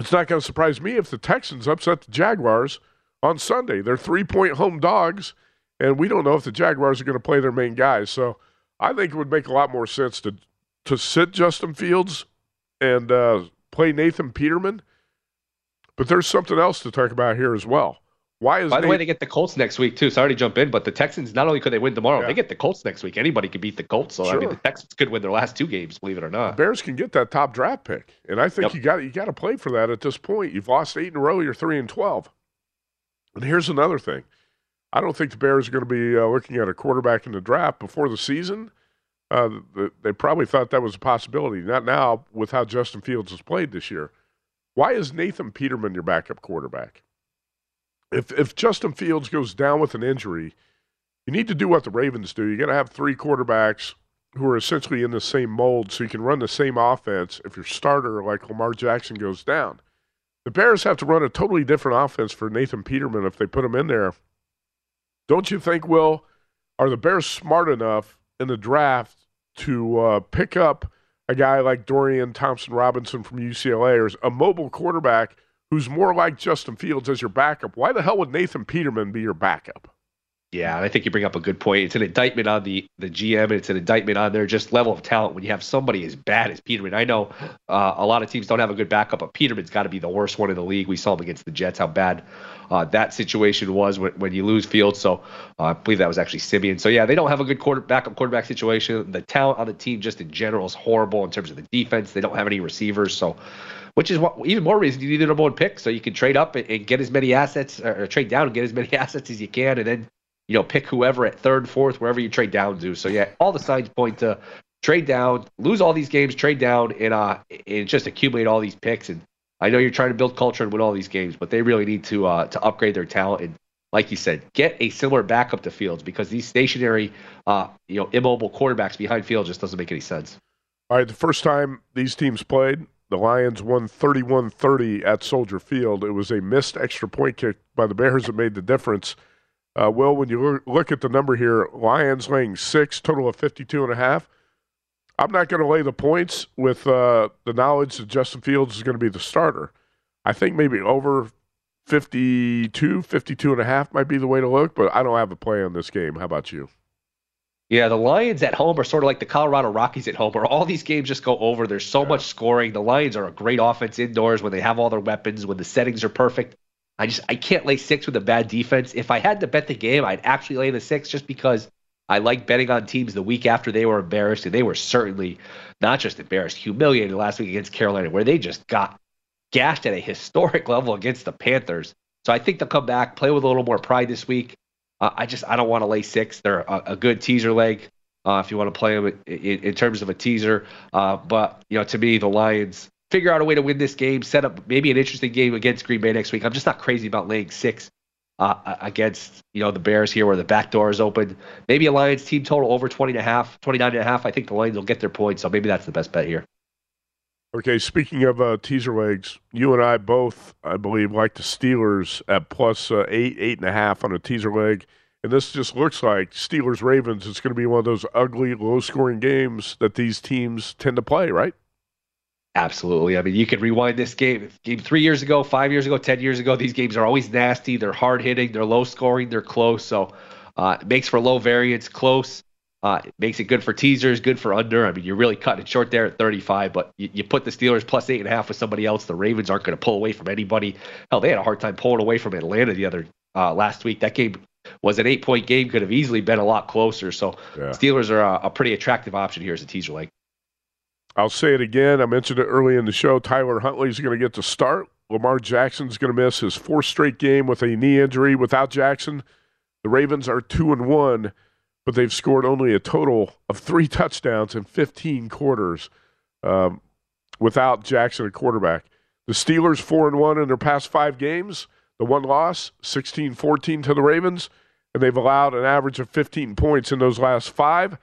[0.00, 2.80] It's not going to surprise me if the Texans upset the Jaguars
[3.22, 3.82] on Sunday.
[3.82, 5.34] They're three point home dogs,
[5.78, 8.08] and we don't know if the Jaguars are going to play their main guys.
[8.08, 8.38] So
[8.80, 10.36] I think it would make a lot more sense to
[10.86, 12.24] to sit Justin Fields
[12.80, 14.80] and uh, play Nathan Peterman.
[15.96, 17.99] But there's something else to talk about here as well.
[18.40, 20.08] Why is by the way they get the Colts next week too?
[20.08, 22.26] Sorry to jump in, but the Texans not only could they win tomorrow, yeah.
[22.26, 23.18] they get the Colts next week.
[23.18, 24.14] Anybody could beat the Colts.
[24.14, 24.34] So sure.
[24.34, 26.52] I mean, the Texans could win their last two games, believe it or not.
[26.52, 28.74] The Bears can get that top draft pick, and I think yep.
[28.74, 30.54] you got you got to play for that at this point.
[30.54, 31.40] You've lost eight in a row.
[31.40, 32.30] You're three and twelve.
[33.34, 34.24] And here's another thing:
[34.90, 37.32] I don't think the Bears are going to be uh, looking at a quarterback in
[37.32, 38.70] the draft before the season.
[39.30, 39.50] Uh,
[40.02, 41.60] they probably thought that was a possibility.
[41.60, 44.12] Not now with how Justin Fields has played this year.
[44.74, 47.02] Why is Nathan Peterman your backup quarterback?
[48.12, 50.54] If if Justin Fields goes down with an injury,
[51.26, 52.46] you need to do what the Ravens do.
[52.46, 53.94] You got to have three quarterbacks
[54.36, 57.40] who are essentially in the same mold, so you can run the same offense.
[57.44, 59.80] If your starter like Lamar Jackson goes down,
[60.44, 63.64] the Bears have to run a totally different offense for Nathan Peterman if they put
[63.64, 64.14] him in there.
[65.28, 66.24] Don't you think, Will?
[66.78, 70.90] Are the Bears smart enough in the draft to uh, pick up
[71.28, 75.36] a guy like Dorian Thompson Robinson from UCLA or a mobile quarterback
[75.70, 77.76] who's more like Justin Fields as your backup.
[77.76, 79.94] Why the hell would Nathan Peterman be your backup?
[80.52, 81.84] Yeah, I think you bring up a good point.
[81.84, 84.92] It's an indictment on the the GM, and it's an indictment on their just level
[84.92, 85.36] of talent.
[85.36, 87.30] When you have somebody as bad as Peterman, I know
[87.68, 90.00] uh, a lot of teams don't have a good backup, but Peterman's got to be
[90.00, 90.88] the worst one in the league.
[90.88, 92.24] We saw him against the Jets, how bad
[92.68, 94.98] uh, that situation was when, when you lose Fields.
[94.98, 95.22] So
[95.60, 96.80] uh, I believe that was actually Siemian.
[96.80, 99.12] So yeah, they don't have a good quarter backup quarterback situation.
[99.12, 102.10] The talent on the team just in general is horrible in terms of the defense.
[102.10, 103.36] They don't have any receivers, so
[103.94, 106.14] which is what even more reason you need a number one pick so you can
[106.14, 108.72] trade up and, and get as many assets or, or trade down and get as
[108.72, 110.08] many assets as you can, and then
[110.50, 112.96] you know, pick whoever at third, fourth, wherever you trade down to.
[112.96, 114.36] So yeah, all the signs point to
[114.82, 118.74] trade down, lose all these games, trade down, and uh, and just accumulate all these
[118.74, 119.08] picks.
[119.10, 119.20] And
[119.60, 121.84] I know you're trying to build culture and win all these games, but they really
[121.84, 123.54] need to uh, to upgrade their talent and,
[123.92, 127.12] like you said, get a similar backup to Fields because these stationary,
[127.46, 130.36] uh, you know, immobile quarterbacks behind Fields just doesn't make any sense.
[130.88, 136.04] All right, the first time these teams played, the Lions won 31-30 at Soldier Field.
[136.04, 139.16] It was a missed extra point kick by the Bears that made the difference.
[139.74, 143.82] Uh, well, when you look at the number here, Lions laying six, total of 52
[143.82, 144.28] and a half.
[145.18, 148.82] I'm not going to lay the points with uh, the knowledge that Justin Fields is
[148.82, 149.72] going to be the starter.
[150.24, 151.30] I think maybe over
[151.86, 155.32] 52, 52 and a half might be the way to look, but I don't have
[155.32, 156.14] a play on this game.
[156.14, 156.68] How about you?
[157.70, 160.44] Yeah, the Lions at home are sort of like the Colorado Rockies at home, where
[160.44, 161.68] all these games just go over.
[161.68, 162.72] There's so much scoring.
[162.72, 165.64] The Lions are a great offense indoors when they have all their weapons, when the
[165.64, 166.56] settings are perfect.
[166.98, 168.92] I just I can't lay six with a bad defense.
[168.96, 171.70] If I had to bet the game, I'd actually lay the six just because
[172.08, 175.38] I like betting on teams the week after they were embarrassed, and they were certainly
[175.80, 179.00] not just embarrassed, humiliated last week against Carolina, where they just got
[179.52, 181.94] gashed at a historic level against the Panthers.
[182.26, 184.56] So I think they'll come back, play with a little more pride this week.
[185.00, 186.40] Uh, I just I don't want to lay six.
[186.40, 187.88] They're a, a good teaser leg
[188.24, 190.66] uh, if you want to play them in, in, in terms of a teaser.
[190.92, 193.94] Uh, but you know, to me, the Lions figure out a way to win this
[193.94, 196.44] game, set up maybe an interesting game against Green Bay next week.
[196.44, 197.90] I'm just not crazy about laying six
[198.38, 201.36] uh, against you know the Bears here where the back door is open.
[201.68, 204.26] Maybe a Lions team total over 20 and a half, 29 and a half.
[204.26, 206.44] I think the Lions will get their points, so maybe that's the best bet here.
[207.52, 212.22] Okay, speaking of uh, teaser legs, you and I both, I believe, like the Steelers
[212.28, 214.86] at plus, uh, eight, eight and a half on a teaser leg.
[215.24, 217.26] And this just looks like Steelers Ravens.
[217.26, 220.94] It's going to be one of those ugly, low scoring games that these teams tend
[220.94, 221.52] to play, right?
[222.54, 223.18] Absolutely.
[223.18, 224.48] I mean, you could rewind this game.
[224.62, 226.54] Game three years ago, five years ago, ten years ago.
[226.54, 227.76] These games are always nasty.
[227.76, 228.52] They're hard hitting.
[228.52, 229.28] They're low scoring.
[229.28, 229.84] They're close.
[229.84, 230.12] So
[230.56, 232.44] uh, it makes for low variance, close.
[232.82, 234.86] Uh, it makes it good for teasers, good for under.
[234.86, 237.50] I mean, you're really cutting it short there at 35, but you, you put the
[237.50, 239.04] Steelers plus eight and a half with somebody else.
[239.04, 240.76] The Ravens aren't going to pull away from anybody.
[241.10, 244.00] Hell, they had a hard time pulling away from Atlanta the other uh, last week.
[244.00, 244.36] That game
[244.82, 247.12] was an eight point game, could have easily been a lot closer.
[247.12, 247.70] So yeah.
[247.70, 250.08] Steelers are a, a, pretty attractive option here as a teaser leg.
[251.16, 252.00] I'll say it again.
[252.00, 253.18] I mentioned it early in the show.
[253.18, 254.88] Tyler Huntley is going to get to start.
[255.10, 258.36] Lamar Jackson's going to miss his fourth straight game with a knee injury.
[258.36, 259.22] Without Jackson,
[259.82, 261.32] the Ravens are two and one
[261.90, 265.90] but they've scored only a total of three touchdowns in 15 quarters
[266.44, 266.80] um,
[267.40, 268.84] without Jackson at quarterback.
[269.26, 271.66] The Steelers four and one in their past five games.
[271.98, 274.50] The one loss, 16-14 to the Ravens,
[274.94, 277.98] and they've allowed an average of 15 points in those last five.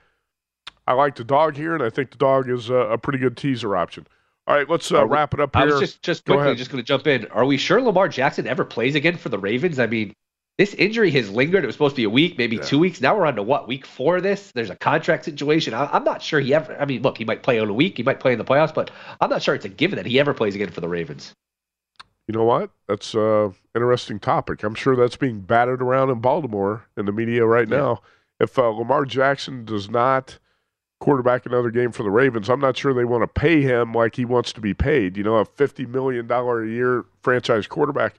[0.86, 3.38] I like the dog here, and I think the dog is a, a pretty good
[3.38, 4.06] teaser option.
[4.46, 5.62] All right, let's uh, wrap it up here.
[5.62, 7.24] I was just just quickly just going to jump in.
[7.28, 9.78] Are we sure Lamar Jackson ever plays again for the Ravens?
[9.78, 10.12] I mean,
[10.58, 11.62] this injury has lingered.
[11.62, 12.62] It was supposed to be a week, maybe yeah.
[12.62, 13.00] two weeks.
[13.00, 14.50] Now we're on to what week four of this.
[14.50, 15.72] There's a contract situation.
[15.72, 16.76] I, am not sure he ever.
[16.80, 17.96] I mean, look, he might play on a week.
[17.96, 18.90] He might play in the playoffs, but
[19.20, 21.32] I'm not sure it's a given that he ever plays again for the Ravens.
[22.26, 22.70] You know what?
[22.88, 24.64] That's an uh, interesting topic.
[24.64, 27.76] I'm sure that's being battered around in Baltimore in the media right yeah.
[27.76, 28.02] now.
[28.40, 30.38] If uh, Lamar Jackson does not
[31.00, 34.16] quarterback another game for the Ravens, I'm not sure they want to pay him like
[34.16, 35.16] he wants to be paid.
[35.16, 38.16] You know, a $50 million a year franchise quarterback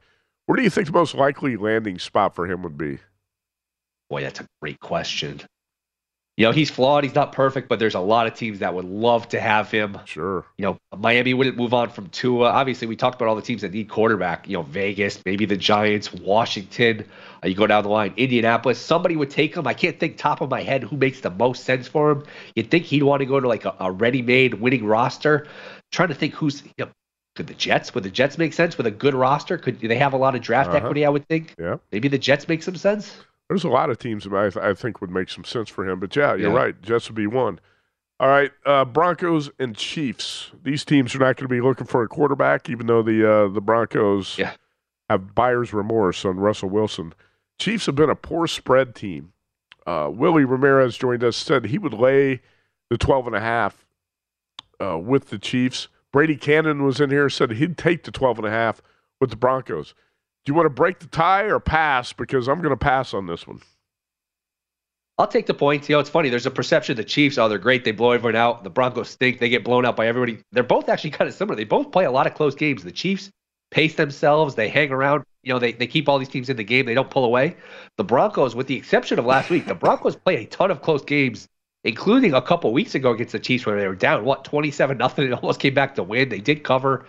[0.49, 2.97] where do you think the most likely landing spot for him would be?
[4.09, 5.41] Boy, that's a great question.
[6.37, 7.03] You know, he's flawed.
[7.03, 9.99] He's not perfect, but there's a lot of teams that would love to have him.
[10.05, 10.43] Sure.
[10.57, 12.49] You know, Miami wouldn't move on from Tua.
[12.49, 14.47] Obviously, we talked about all the teams that need quarterback.
[14.47, 17.05] You know, Vegas, maybe the Giants, Washington.
[17.43, 18.79] Uh, you go down the line, Indianapolis.
[18.79, 19.67] Somebody would take him.
[19.67, 22.23] I can't think top of my head who makes the most sense for him.
[22.55, 25.45] You'd think he'd want to go to like a, a ready-made winning roster.
[25.91, 26.91] trying to think who's you know,
[27.39, 27.95] could the Jets?
[27.95, 29.57] Would the Jets make sense with a good roster?
[29.57, 30.79] Could they have a lot of draft uh-huh.
[30.79, 31.05] equity?
[31.05, 31.55] I would think.
[31.57, 31.77] Yeah.
[31.89, 33.15] Maybe the Jets make some sense.
[33.47, 36.01] There's a lot of teams that I, I think would make some sense for him.
[36.01, 36.57] But yeah, you're yeah.
[36.57, 36.81] right.
[36.81, 37.61] Jets would be one.
[38.19, 40.51] All right, uh, Broncos and Chiefs.
[40.61, 43.47] These teams are not going to be looking for a quarterback, even though the uh,
[43.47, 44.51] the Broncos yeah.
[45.09, 47.13] have buyer's remorse on Russell Wilson.
[47.57, 49.31] Chiefs have been a poor spread team.
[49.87, 52.41] Uh, Willie Ramirez joined us said he would lay
[52.89, 53.85] the 12 and a half
[54.81, 55.87] uh, with the Chiefs.
[56.12, 58.82] Brady Kannon was in here, said he'd take the 12 and a half
[59.20, 59.93] with the Broncos.
[60.45, 62.14] Do you want to break the tie or pass?
[62.14, 63.62] Because I'm going to pass on this one.
[65.20, 65.89] I'll take the points.
[65.89, 66.30] You know, it's funny.
[66.30, 67.84] There's a perception the Chiefs, oh, they're great.
[67.84, 68.64] They blow everyone out.
[68.64, 69.39] The Broncos stink.
[69.39, 70.39] They get blown out by everybody.
[70.53, 71.57] They're both actually kind of similar.
[71.57, 72.84] They both play a lot of close games.
[72.84, 73.30] The Chiefs
[73.70, 74.55] pace themselves.
[74.55, 75.26] They hang around.
[75.43, 76.86] You know, they, they keep all these teams in the game.
[76.86, 77.57] They don't pull away.
[77.97, 81.03] The Broncos, with the exception of last week, the Broncos play a ton of close
[81.03, 81.49] games
[81.84, 85.25] including a couple weeks ago against the Chiefs where they were down what 27 nothing
[85.25, 86.30] and almost came back to win.
[86.30, 87.05] They did cover.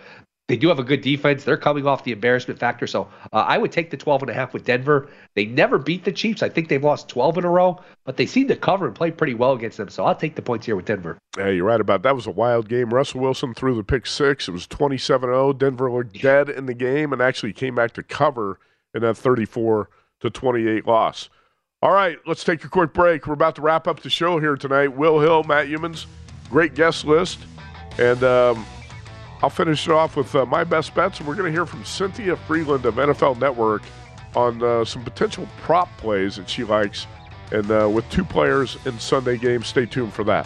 [0.47, 1.45] They do have a good defense.
[1.45, 2.85] They're coming off the embarrassment factor.
[2.85, 5.07] So uh, I would take the 12 and a half with Denver.
[5.33, 6.43] They never beat the Chiefs.
[6.43, 9.11] I think they've lost 12 in a row, but they seem to cover and play
[9.11, 9.87] pretty well against them.
[9.87, 11.17] So I'll take the points here with Denver.
[11.37, 12.09] Yeah, you're right about that.
[12.09, 12.93] that was a wild game.
[12.93, 14.49] Russell Wilson threw the pick six.
[14.49, 15.57] It was 27-0.
[15.57, 18.59] Denver looked dead in the game and actually came back to cover
[18.93, 21.29] in that 34 to 28 loss.
[21.83, 23.25] All right, let's take a quick break.
[23.25, 24.89] We're about to wrap up the show here tonight.
[24.89, 26.05] Will Hill, Matt Youmans,
[26.47, 27.39] great guest list.
[27.97, 28.67] And um,
[29.41, 31.17] I'll finish it off with uh, my best bets.
[31.17, 33.81] And we're going to hear from Cynthia Frelund of NFL Network
[34.35, 37.07] on uh, some potential prop plays that she likes.
[37.51, 40.45] And uh, with two players in Sunday games, stay tuned for that.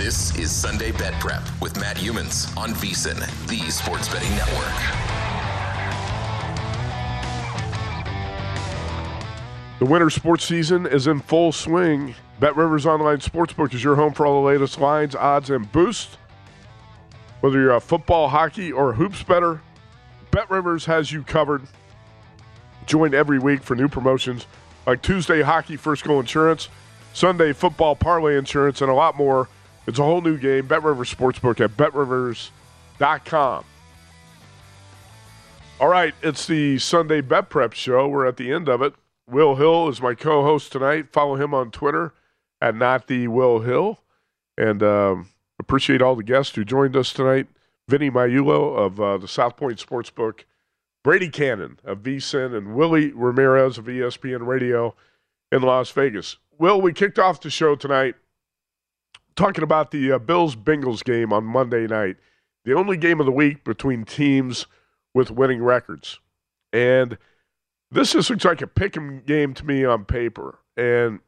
[0.00, 4.64] This is Sunday Bet Prep with Matt Youmans on VSIN, the Sports Betting Network.
[9.78, 12.14] The winter sports season is in full swing.
[12.38, 16.16] Bet Rivers Online Sportsbook is your home for all the latest lines, odds, and boosts.
[17.42, 19.60] Whether you're a football, hockey, or hoops better,
[20.30, 21.64] Bet Rivers has you covered.
[22.86, 24.46] Join every week for new promotions
[24.86, 26.70] like Tuesday Hockey First Goal Insurance,
[27.12, 29.46] Sunday Football Parlay Insurance, and a lot more.
[29.90, 30.68] It's a whole new game.
[30.68, 33.64] Bet Rivers Sportsbook at betrivers.com.
[35.80, 38.06] All right, it's the Sunday Bet Prep Show.
[38.06, 38.94] We're at the end of it.
[39.26, 41.12] Will Hill is my co-host tonight.
[41.12, 42.14] Follow him on Twitter
[42.60, 43.98] at not the Will Hill,
[44.56, 47.48] and um, appreciate all the guests who joined us tonight.
[47.88, 50.44] Vinny Magliulo of uh, the South Point Sportsbook,
[51.02, 54.94] Brady Kannon of VSIN, and Willie Ramirez of ESPN Radio
[55.50, 56.36] in Las Vegas.
[56.58, 58.14] Will, we kicked off the show tonight
[59.40, 62.16] talking about the uh, Bills Bengals game on Monday night,
[62.66, 64.66] the only game of the week between teams
[65.14, 66.20] with winning records,
[66.74, 67.16] and
[67.90, 70.58] this just looks like a pick 'em game to me on paper.
[70.76, 71.20] And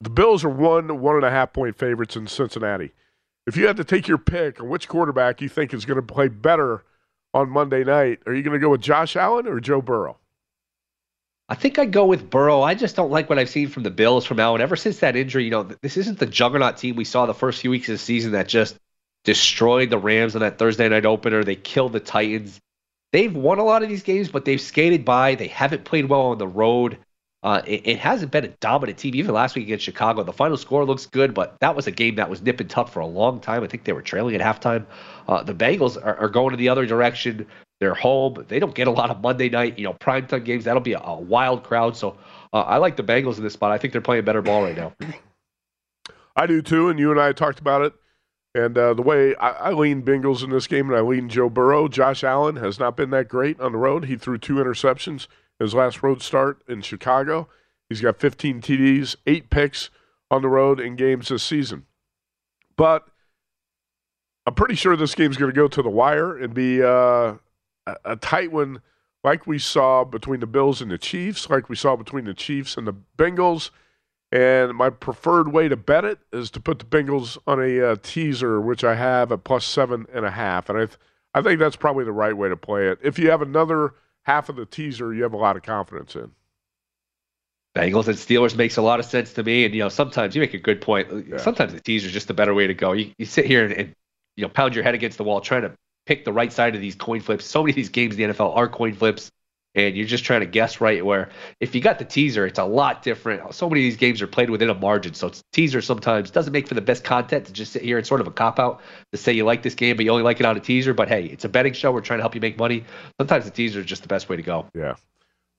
[0.00, 2.92] the Bills are one, one and a half point favorites in Cincinnati.
[3.46, 6.14] If you had to take your pick on which quarterback you think is going to
[6.14, 6.84] play better
[7.34, 10.16] on Monday night, are you going to go with Josh Allen or Joe Burrow?
[11.52, 12.62] I think I'd go with Burrow.
[12.62, 14.62] I just don't like what I've seen from the Bills from Allen.
[14.62, 17.60] Ever since that injury, you know, this isn't the juggernaut team we saw the first
[17.60, 18.78] few weeks of the season that just
[19.24, 21.44] destroyed the Rams on that Thursday night opener.
[21.44, 22.58] They killed the Titans.
[23.12, 25.34] They've won a lot of these games, but they've skated by.
[25.34, 26.96] They haven't played well on the road.
[27.42, 29.14] Uh, it, it hasn't been a dominant team.
[29.14, 32.14] Even last week against Chicago, the final score looks good, but that was a game
[32.14, 33.62] that was nip and tuck for a long time.
[33.62, 34.86] I think they were trailing at halftime.
[35.28, 37.46] Uh, the Bengals are, are going in the other direction.
[37.82, 38.44] They're home.
[38.46, 40.62] They don't get a lot of Monday night, you know, primetime games.
[40.62, 41.96] That'll be a, a wild crowd.
[41.96, 42.16] So
[42.52, 43.72] uh, I like the Bengals in this spot.
[43.72, 44.92] I think they're playing better ball right now.
[46.36, 47.92] I do too, and you and I talked about it.
[48.54, 51.50] And uh, the way I, I lean Bengals in this game, and I lean Joe
[51.50, 51.88] Burrow.
[51.88, 54.04] Josh Allen has not been that great on the road.
[54.04, 55.26] He threw two interceptions
[55.58, 57.48] his last road start in Chicago.
[57.88, 59.90] He's got 15 TDs, eight picks
[60.30, 61.86] on the road in games this season.
[62.76, 63.08] But
[64.46, 67.34] I'm pretty sure this game's going to go to the wire and be uh,
[67.86, 68.80] a, a tight one,
[69.24, 72.76] like we saw between the Bills and the Chiefs, like we saw between the Chiefs
[72.76, 73.70] and the Bengals.
[74.32, 77.96] And my preferred way to bet it is to put the Bengals on a uh,
[78.02, 80.70] teaser, which I have at plus seven and a half.
[80.70, 80.98] And I, th-
[81.34, 82.98] I think that's probably the right way to play it.
[83.02, 86.30] If you have another half of the teaser, you have a lot of confidence in.
[87.76, 89.66] Bengals and Steelers makes a lot of sense to me.
[89.66, 91.08] And, you know, sometimes you make a good point.
[91.28, 91.36] Yeah.
[91.36, 92.92] Sometimes the teaser is just the better way to go.
[92.92, 93.94] You, you sit here and, and,
[94.36, 95.76] you know, pound your head against the wall trying to
[96.06, 97.44] pick the right side of these coin flips.
[97.46, 99.30] So many of these games in the NFL are coin flips,
[99.74, 101.04] and you're just trying to guess right.
[101.04, 101.30] Where
[101.60, 103.54] if you got the teaser, it's a lot different.
[103.54, 105.14] So many of these games are played within a margin.
[105.14, 108.20] So teaser sometimes doesn't make for the best content to just sit here and sort
[108.20, 108.80] of a cop out
[109.12, 110.94] to say you like this game, but you only like it on a teaser.
[110.94, 111.92] But hey, it's a betting show.
[111.92, 112.84] We're trying to help you make money.
[113.18, 114.66] Sometimes the teaser is just the best way to go.
[114.74, 114.94] Yeah.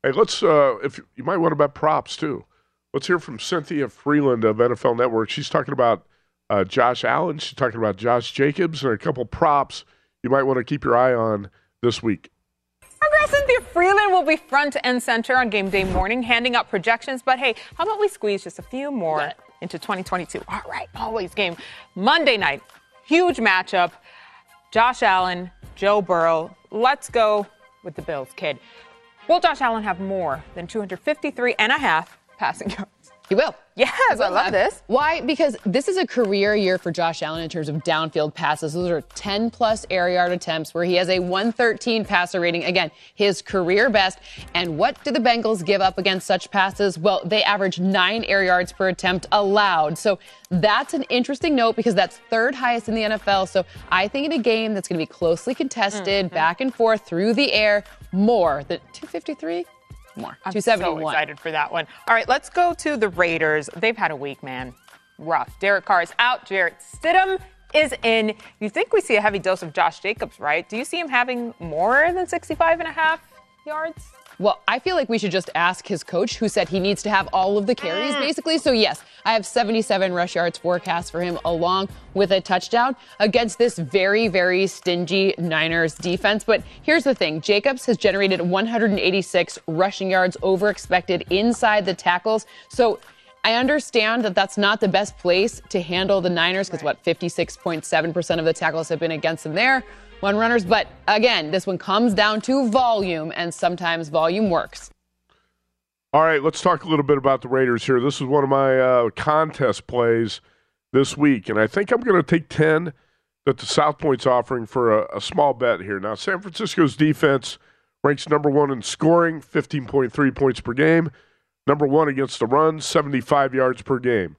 [0.03, 0.43] Hey, let's.
[0.43, 2.45] Uh, if you might want to bet props too.
[2.93, 5.31] Let's hear from Cynthia Frelund of NFL Network.
[5.31, 6.05] She's talking about
[6.47, 7.39] uh, Josh Allen.
[7.39, 9.83] She's talking about Josh Jacobs and a couple props
[10.23, 11.49] you might want to keep your eye on
[11.81, 12.31] this week.
[12.81, 16.69] Our girl Cynthia Frelund will be front and center on game day morning, handing out
[16.69, 17.21] projections.
[17.21, 20.41] But hey, how about we squeeze just a few more into 2022?
[20.47, 21.57] All right, always game.
[21.95, 22.63] Monday night,
[23.05, 23.91] huge matchup.
[24.71, 26.55] Josh Allen, Joe Burrow.
[26.71, 27.45] Let's go
[27.83, 28.57] with the Bills, kid.
[29.27, 32.89] Will Josh Allen have more than 253 and a half passing yards.
[33.29, 33.55] He will.
[33.75, 34.83] Yes, I love this.
[34.85, 35.21] Why?
[35.21, 38.73] Because this is a career year for Josh Allen in terms of downfield passes.
[38.73, 42.65] Those are 10 plus air yard attempts where he has a 113 passer rating.
[42.65, 44.19] Again, his career best.
[44.53, 46.99] And what do the Bengals give up against such passes?
[46.99, 49.97] Well, they average nine air yards per attempt allowed.
[49.97, 50.19] So
[50.51, 53.47] that's an interesting note because that's third highest in the NFL.
[53.47, 56.35] So I think in a game that's going to be closely contested, mm-hmm.
[56.35, 59.65] back and forth through the air, more than 253
[60.15, 60.37] more.
[60.45, 61.87] I'm so excited for that one.
[62.07, 63.69] All right, let's go to the Raiders.
[63.75, 64.73] They've had a week, man.
[65.17, 65.59] Rough.
[65.59, 66.45] Derek Carr is out.
[66.45, 67.39] Jarrett Stidham
[67.73, 68.35] is in.
[68.59, 70.67] You think we see a heavy dose of Josh Jacobs, right?
[70.67, 73.21] Do you see him having more than 65 and a half
[73.65, 74.03] yards?
[74.43, 77.09] Well, I feel like we should just ask his coach, who said he needs to
[77.09, 78.19] have all of the carries, mm.
[78.19, 78.57] basically.
[78.57, 83.57] So, yes, I have 77 rush yards forecast for him, along with a touchdown against
[83.57, 86.43] this very, very stingy Niners defense.
[86.43, 92.45] But here's the thing Jacobs has generated 186 rushing yards over expected inside the tackles.
[92.67, 92.99] So,
[93.45, 96.97] I understand that that's not the best place to handle the Niners because right.
[97.05, 99.83] what 56.7% of the tackles have been against them there
[100.23, 100.65] one runners.
[100.65, 104.89] But again, this one comes down to volume, and sometimes volume works.
[106.13, 107.99] All right, let's talk a little bit about the Raiders here.
[107.99, 110.41] This is one of my uh, contest plays
[110.91, 112.93] this week, and I think I'm going to take 10
[113.45, 115.99] that the South Point's offering for a, a small bet here.
[115.99, 117.57] Now, San Francisco's defense
[118.03, 121.11] ranks number one in scoring, 15.3 points per game.
[121.65, 124.37] Number one against the run, 75 yards per game.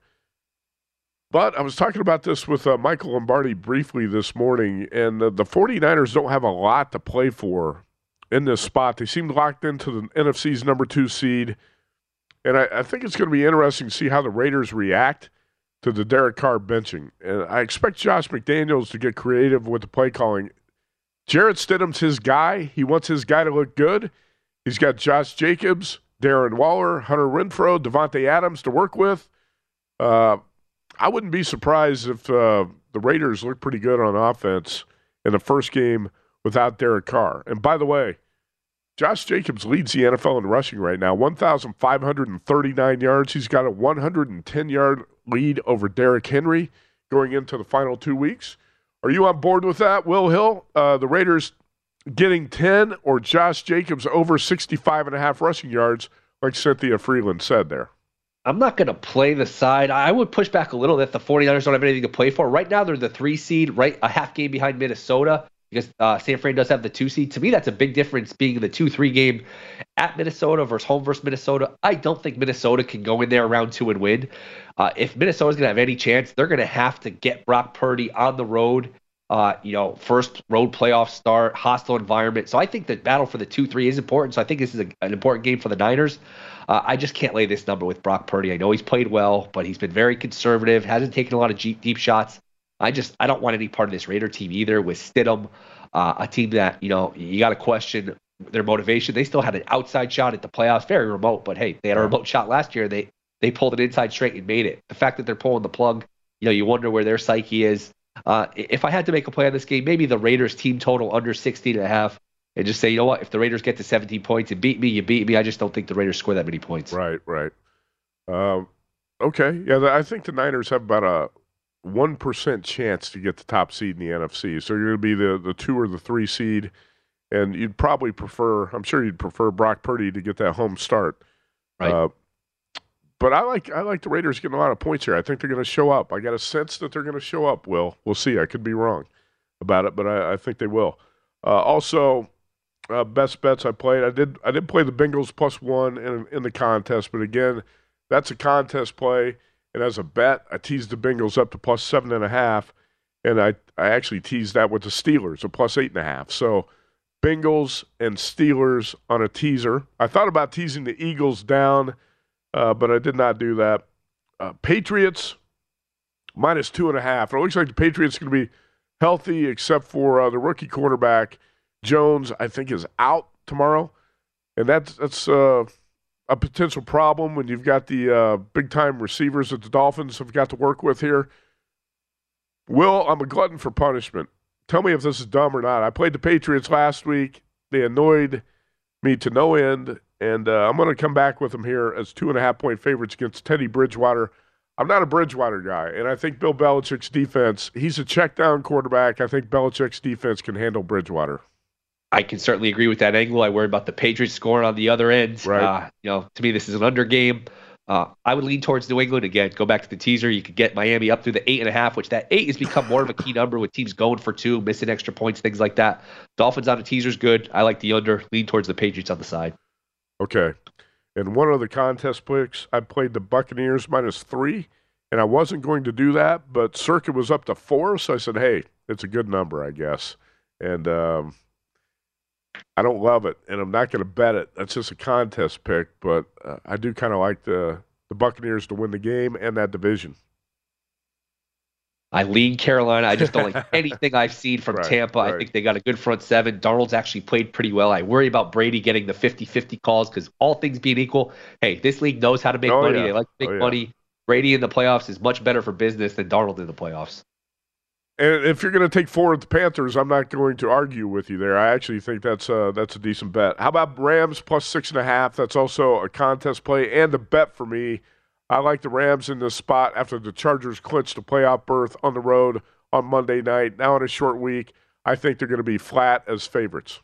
[1.34, 5.30] But I was talking about this with uh, Michael Lombardi briefly this morning, and uh,
[5.30, 7.84] the 49ers don't have a lot to play for
[8.30, 8.98] in this spot.
[8.98, 11.56] They seem locked into the NFC's number two seed.
[12.44, 15.28] And I, I think it's going to be interesting to see how the Raiders react
[15.82, 17.10] to the Derek Carr benching.
[17.20, 20.50] And I expect Josh McDaniels to get creative with the play calling.
[21.26, 22.62] Jarrett Stidham's his guy.
[22.62, 24.12] He wants his guy to look good.
[24.64, 29.28] He's got Josh Jacobs, Darren Waller, Hunter Renfrow, Davante Adams to work with.
[29.98, 30.36] Uh,
[30.98, 34.84] I wouldn't be surprised if uh, the Raiders look pretty good on offense
[35.24, 36.10] in the first game
[36.44, 37.42] without Derek Carr.
[37.46, 38.18] And by the way,
[38.96, 43.32] Josh Jacobs leads the NFL in rushing right now, 1,539 yards.
[43.32, 46.70] He's got a 110 yard lead over Derrick Henry
[47.10, 48.56] going into the final two weeks.
[49.02, 50.66] Are you on board with that, Will Hill?
[50.74, 51.52] Uh, the Raiders
[52.14, 56.08] getting 10 or Josh Jacobs over 65 and a half rushing yards,
[56.40, 57.90] like Cynthia Frelund said there?
[58.44, 59.90] I'm not going to play the side.
[59.90, 62.48] I would push back a little that the 49ers don't have anything to play for.
[62.48, 66.38] Right now, they're the three seed, right a half game behind Minnesota because uh, San
[66.38, 67.32] Fran does have the two seed.
[67.32, 69.44] To me, that's a big difference being the 2 3 game
[69.96, 71.72] at Minnesota versus home versus Minnesota.
[71.82, 74.28] I don't think Minnesota can go in there around two and win.
[74.76, 77.74] Uh, if Minnesota's going to have any chance, they're going to have to get Brock
[77.74, 78.92] Purdy on the road.
[79.30, 82.48] Uh, you know, first road playoff start, hostile environment.
[82.48, 84.34] So I think the battle for the 2 3 is important.
[84.34, 86.18] So I think this is a, an important game for the Niners.
[86.68, 88.52] Uh, I just can't lay this number with Brock Purdy.
[88.52, 91.58] I know he's played well, but he's been very conservative, hasn't taken a lot of
[91.58, 92.40] deep, deep shots.
[92.80, 95.48] I just I don't want any part of this Raider team either with Stidham,
[95.92, 99.14] uh, a team that you know you got to question their motivation.
[99.14, 101.98] They still had an outside shot at the playoffs, very remote, but hey, they had
[101.98, 102.88] a remote shot last year.
[102.88, 103.10] They
[103.40, 104.82] they pulled it inside straight and made it.
[104.88, 106.04] The fact that they're pulling the plug,
[106.40, 107.90] you know, you wonder where their psyche is.
[108.26, 110.78] Uh, if I had to make a play on this game, maybe the Raiders team
[110.78, 112.20] total under 16 and a half
[112.56, 114.78] and just say, you know what, if the Raiders get to 17 points and beat
[114.80, 115.36] me, you beat me.
[115.36, 116.92] I just don't think the Raiders score that many points.
[116.92, 117.52] Right, right.
[118.28, 118.68] Um,
[119.20, 121.30] okay, yeah, I think the Niners have about a
[121.82, 124.62] one percent chance to get the top seed in the NFC.
[124.62, 126.70] So you're going to be the the two or the three seed,
[127.30, 128.68] and you'd probably prefer.
[128.68, 131.20] I'm sure you'd prefer Brock Purdy to get that home start.
[131.78, 131.92] Right.
[131.92, 132.08] Uh,
[133.24, 135.16] but I like I like the Raiders getting a lot of points here.
[135.16, 136.12] I think they're going to show up.
[136.12, 137.66] I got a sense that they're going to show up.
[137.66, 138.38] Will we'll see.
[138.38, 139.06] I could be wrong
[139.62, 140.98] about it, but I, I think they will.
[141.42, 142.28] Uh, also,
[142.90, 144.04] uh, best bets I played.
[144.04, 147.62] I did I did play the Bengals plus one in in the contest, but again,
[148.10, 149.38] that's a contest play.
[149.72, 152.74] And as a bet, I teased the Bengals up to plus seven and a half,
[153.24, 156.30] and I I actually teased that with the Steelers, a plus eight and a half.
[156.30, 156.66] So
[157.22, 159.86] Bengals and Steelers on a teaser.
[159.98, 161.94] I thought about teasing the Eagles down,
[162.54, 163.82] uh, but I did not do that.
[164.40, 165.34] Uh, Patriots
[166.34, 167.34] minus two and a half.
[167.34, 168.52] It looks like the Patriots are going to be
[169.00, 171.34] healthy, except for uh, the rookie cornerback
[171.82, 172.32] Jones.
[172.38, 173.90] I think is out tomorrow,
[174.56, 175.64] and that's that's uh,
[176.28, 180.32] a potential problem when you've got the uh, big time receivers that the Dolphins have
[180.32, 181.28] got to work with here.
[182.68, 184.30] Will, I'm a glutton for punishment.
[184.68, 185.82] Tell me if this is dumb or not.
[185.82, 187.42] I played the Patriots last week.
[187.70, 188.42] They annoyed
[189.02, 192.12] me to no end, and uh, I'm going to come back with them here as
[192.12, 194.30] two and a half point favorites against Teddy Bridgewater.
[194.76, 198.62] I'm not a Bridgewater guy, and I think Bill Belichick's defense, he's a check down
[198.62, 199.20] quarterback.
[199.20, 201.40] I think Belichick's defense can handle Bridgewater.
[202.10, 203.42] I can certainly agree with that angle.
[203.42, 205.44] I worry about the Patriots scoring on the other end.
[205.44, 205.62] Right.
[205.62, 207.44] Uh, you know, to me, this is an under game.
[207.86, 209.50] Uh, I would lean towards New England again.
[209.54, 210.30] Go back to the teaser.
[210.30, 212.56] You could get Miami up through the eight and a half, which that eight has
[212.56, 215.60] become more of a key number with teams going for two, missing extra points, things
[215.60, 216.02] like that.
[216.36, 217.50] Dolphins on a teaser is good.
[217.52, 218.22] I like the under.
[218.32, 219.54] Lean towards the Patriots on the side.
[220.20, 220.54] Okay.
[221.16, 224.68] And one of the contest picks, I played the Buccaneers minus three,
[225.12, 228.16] and I wasn't going to do that, but Circa was up to four, so I
[228.16, 230.16] said, hey, it's a good number, I guess.
[230.60, 231.34] And um,
[232.76, 234.50] I don't love it, and I'm not going to bet it.
[234.56, 238.66] That's just a contest pick, but uh, I do kind of like the the Buccaneers
[238.66, 240.14] to win the game and that division.
[242.14, 243.06] I lean Carolina.
[243.08, 245.18] I just don't like anything I've seen from Right, Tampa.
[245.18, 246.60] I think they got a good front seven.
[246.60, 247.90] Darnold's actually played pretty well.
[247.92, 251.78] I worry about Brady getting the 50 50 calls because all things being equal, hey,
[251.80, 252.98] this league knows how to make Oh, money.
[252.98, 253.04] yeah.
[253.06, 253.58] They like to make Oh, yeah.
[253.58, 253.90] money.
[254.26, 257.22] Brady in the playoffs is much better for business than Darnold in the playoffs.
[258.16, 261.08] And if you're going to take four at the Panthers, I'm not going to argue
[261.08, 261.58] with you there.
[261.58, 263.58] I actually think that's a, that's a decent bet.
[263.58, 265.34] How about Rams plus six and a half?
[265.34, 268.02] That's also a contest play and a bet for me.
[268.54, 272.14] I like the Rams in this spot after the Chargers clinched a playoff berth on
[272.14, 273.76] the road on Monday night.
[273.80, 274.74] Now in a short week,
[275.04, 277.00] I think they're going to be flat as favorites.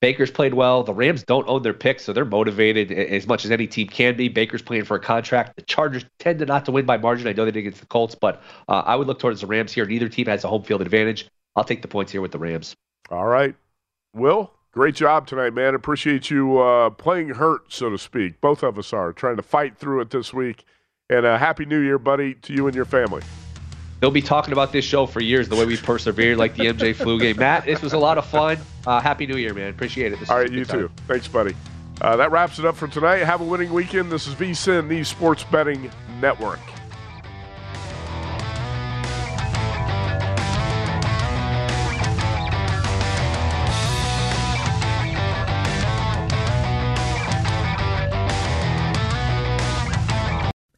[0.00, 0.84] Baker's played well.
[0.84, 4.16] The Rams don't own their picks, so they're motivated as much as any team can
[4.16, 4.28] be.
[4.28, 5.56] Baker's playing for a contract.
[5.56, 7.26] The Chargers tend to not to win by margin.
[7.26, 9.72] I know they did against the Colts, but uh, I would look towards the Rams
[9.72, 9.86] here.
[9.86, 11.28] Neither team has a home field advantage.
[11.56, 12.76] I'll take the points here with the Rams.
[13.10, 13.56] All right.
[14.14, 15.74] Will, great job tonight, man.
[15.74, 18.40] Appreciate you uh, playing hurt, so to speak.
[18.40, 20.62] Both of us are trying to fight through it this week.
[21.10, 23.22] And uh, Happy New Year, buddy, to you and your family.
[23.98, 26.94] They'll be talking about this show for years, the way we persevered, like the MJ
[26.94, 27.38] flu game.
[27.38, 28.56] Matt, this was a lot of fun.
[28.86, 29.70] Uh, Happy New Year, man.
[29.70, 30.20] Appreciate it.
[30.20, 30.78] This All a you time.
[30.78, 30.90] too.
[31.08, 31.56] Thanks, buddy.
[32.00, 33.16] Uh, that wraps it up for tonight.
[33.16, 34.12] Have a winning weekend.
[34.12, 36.60] This is VSIN, the Sports Betting Network.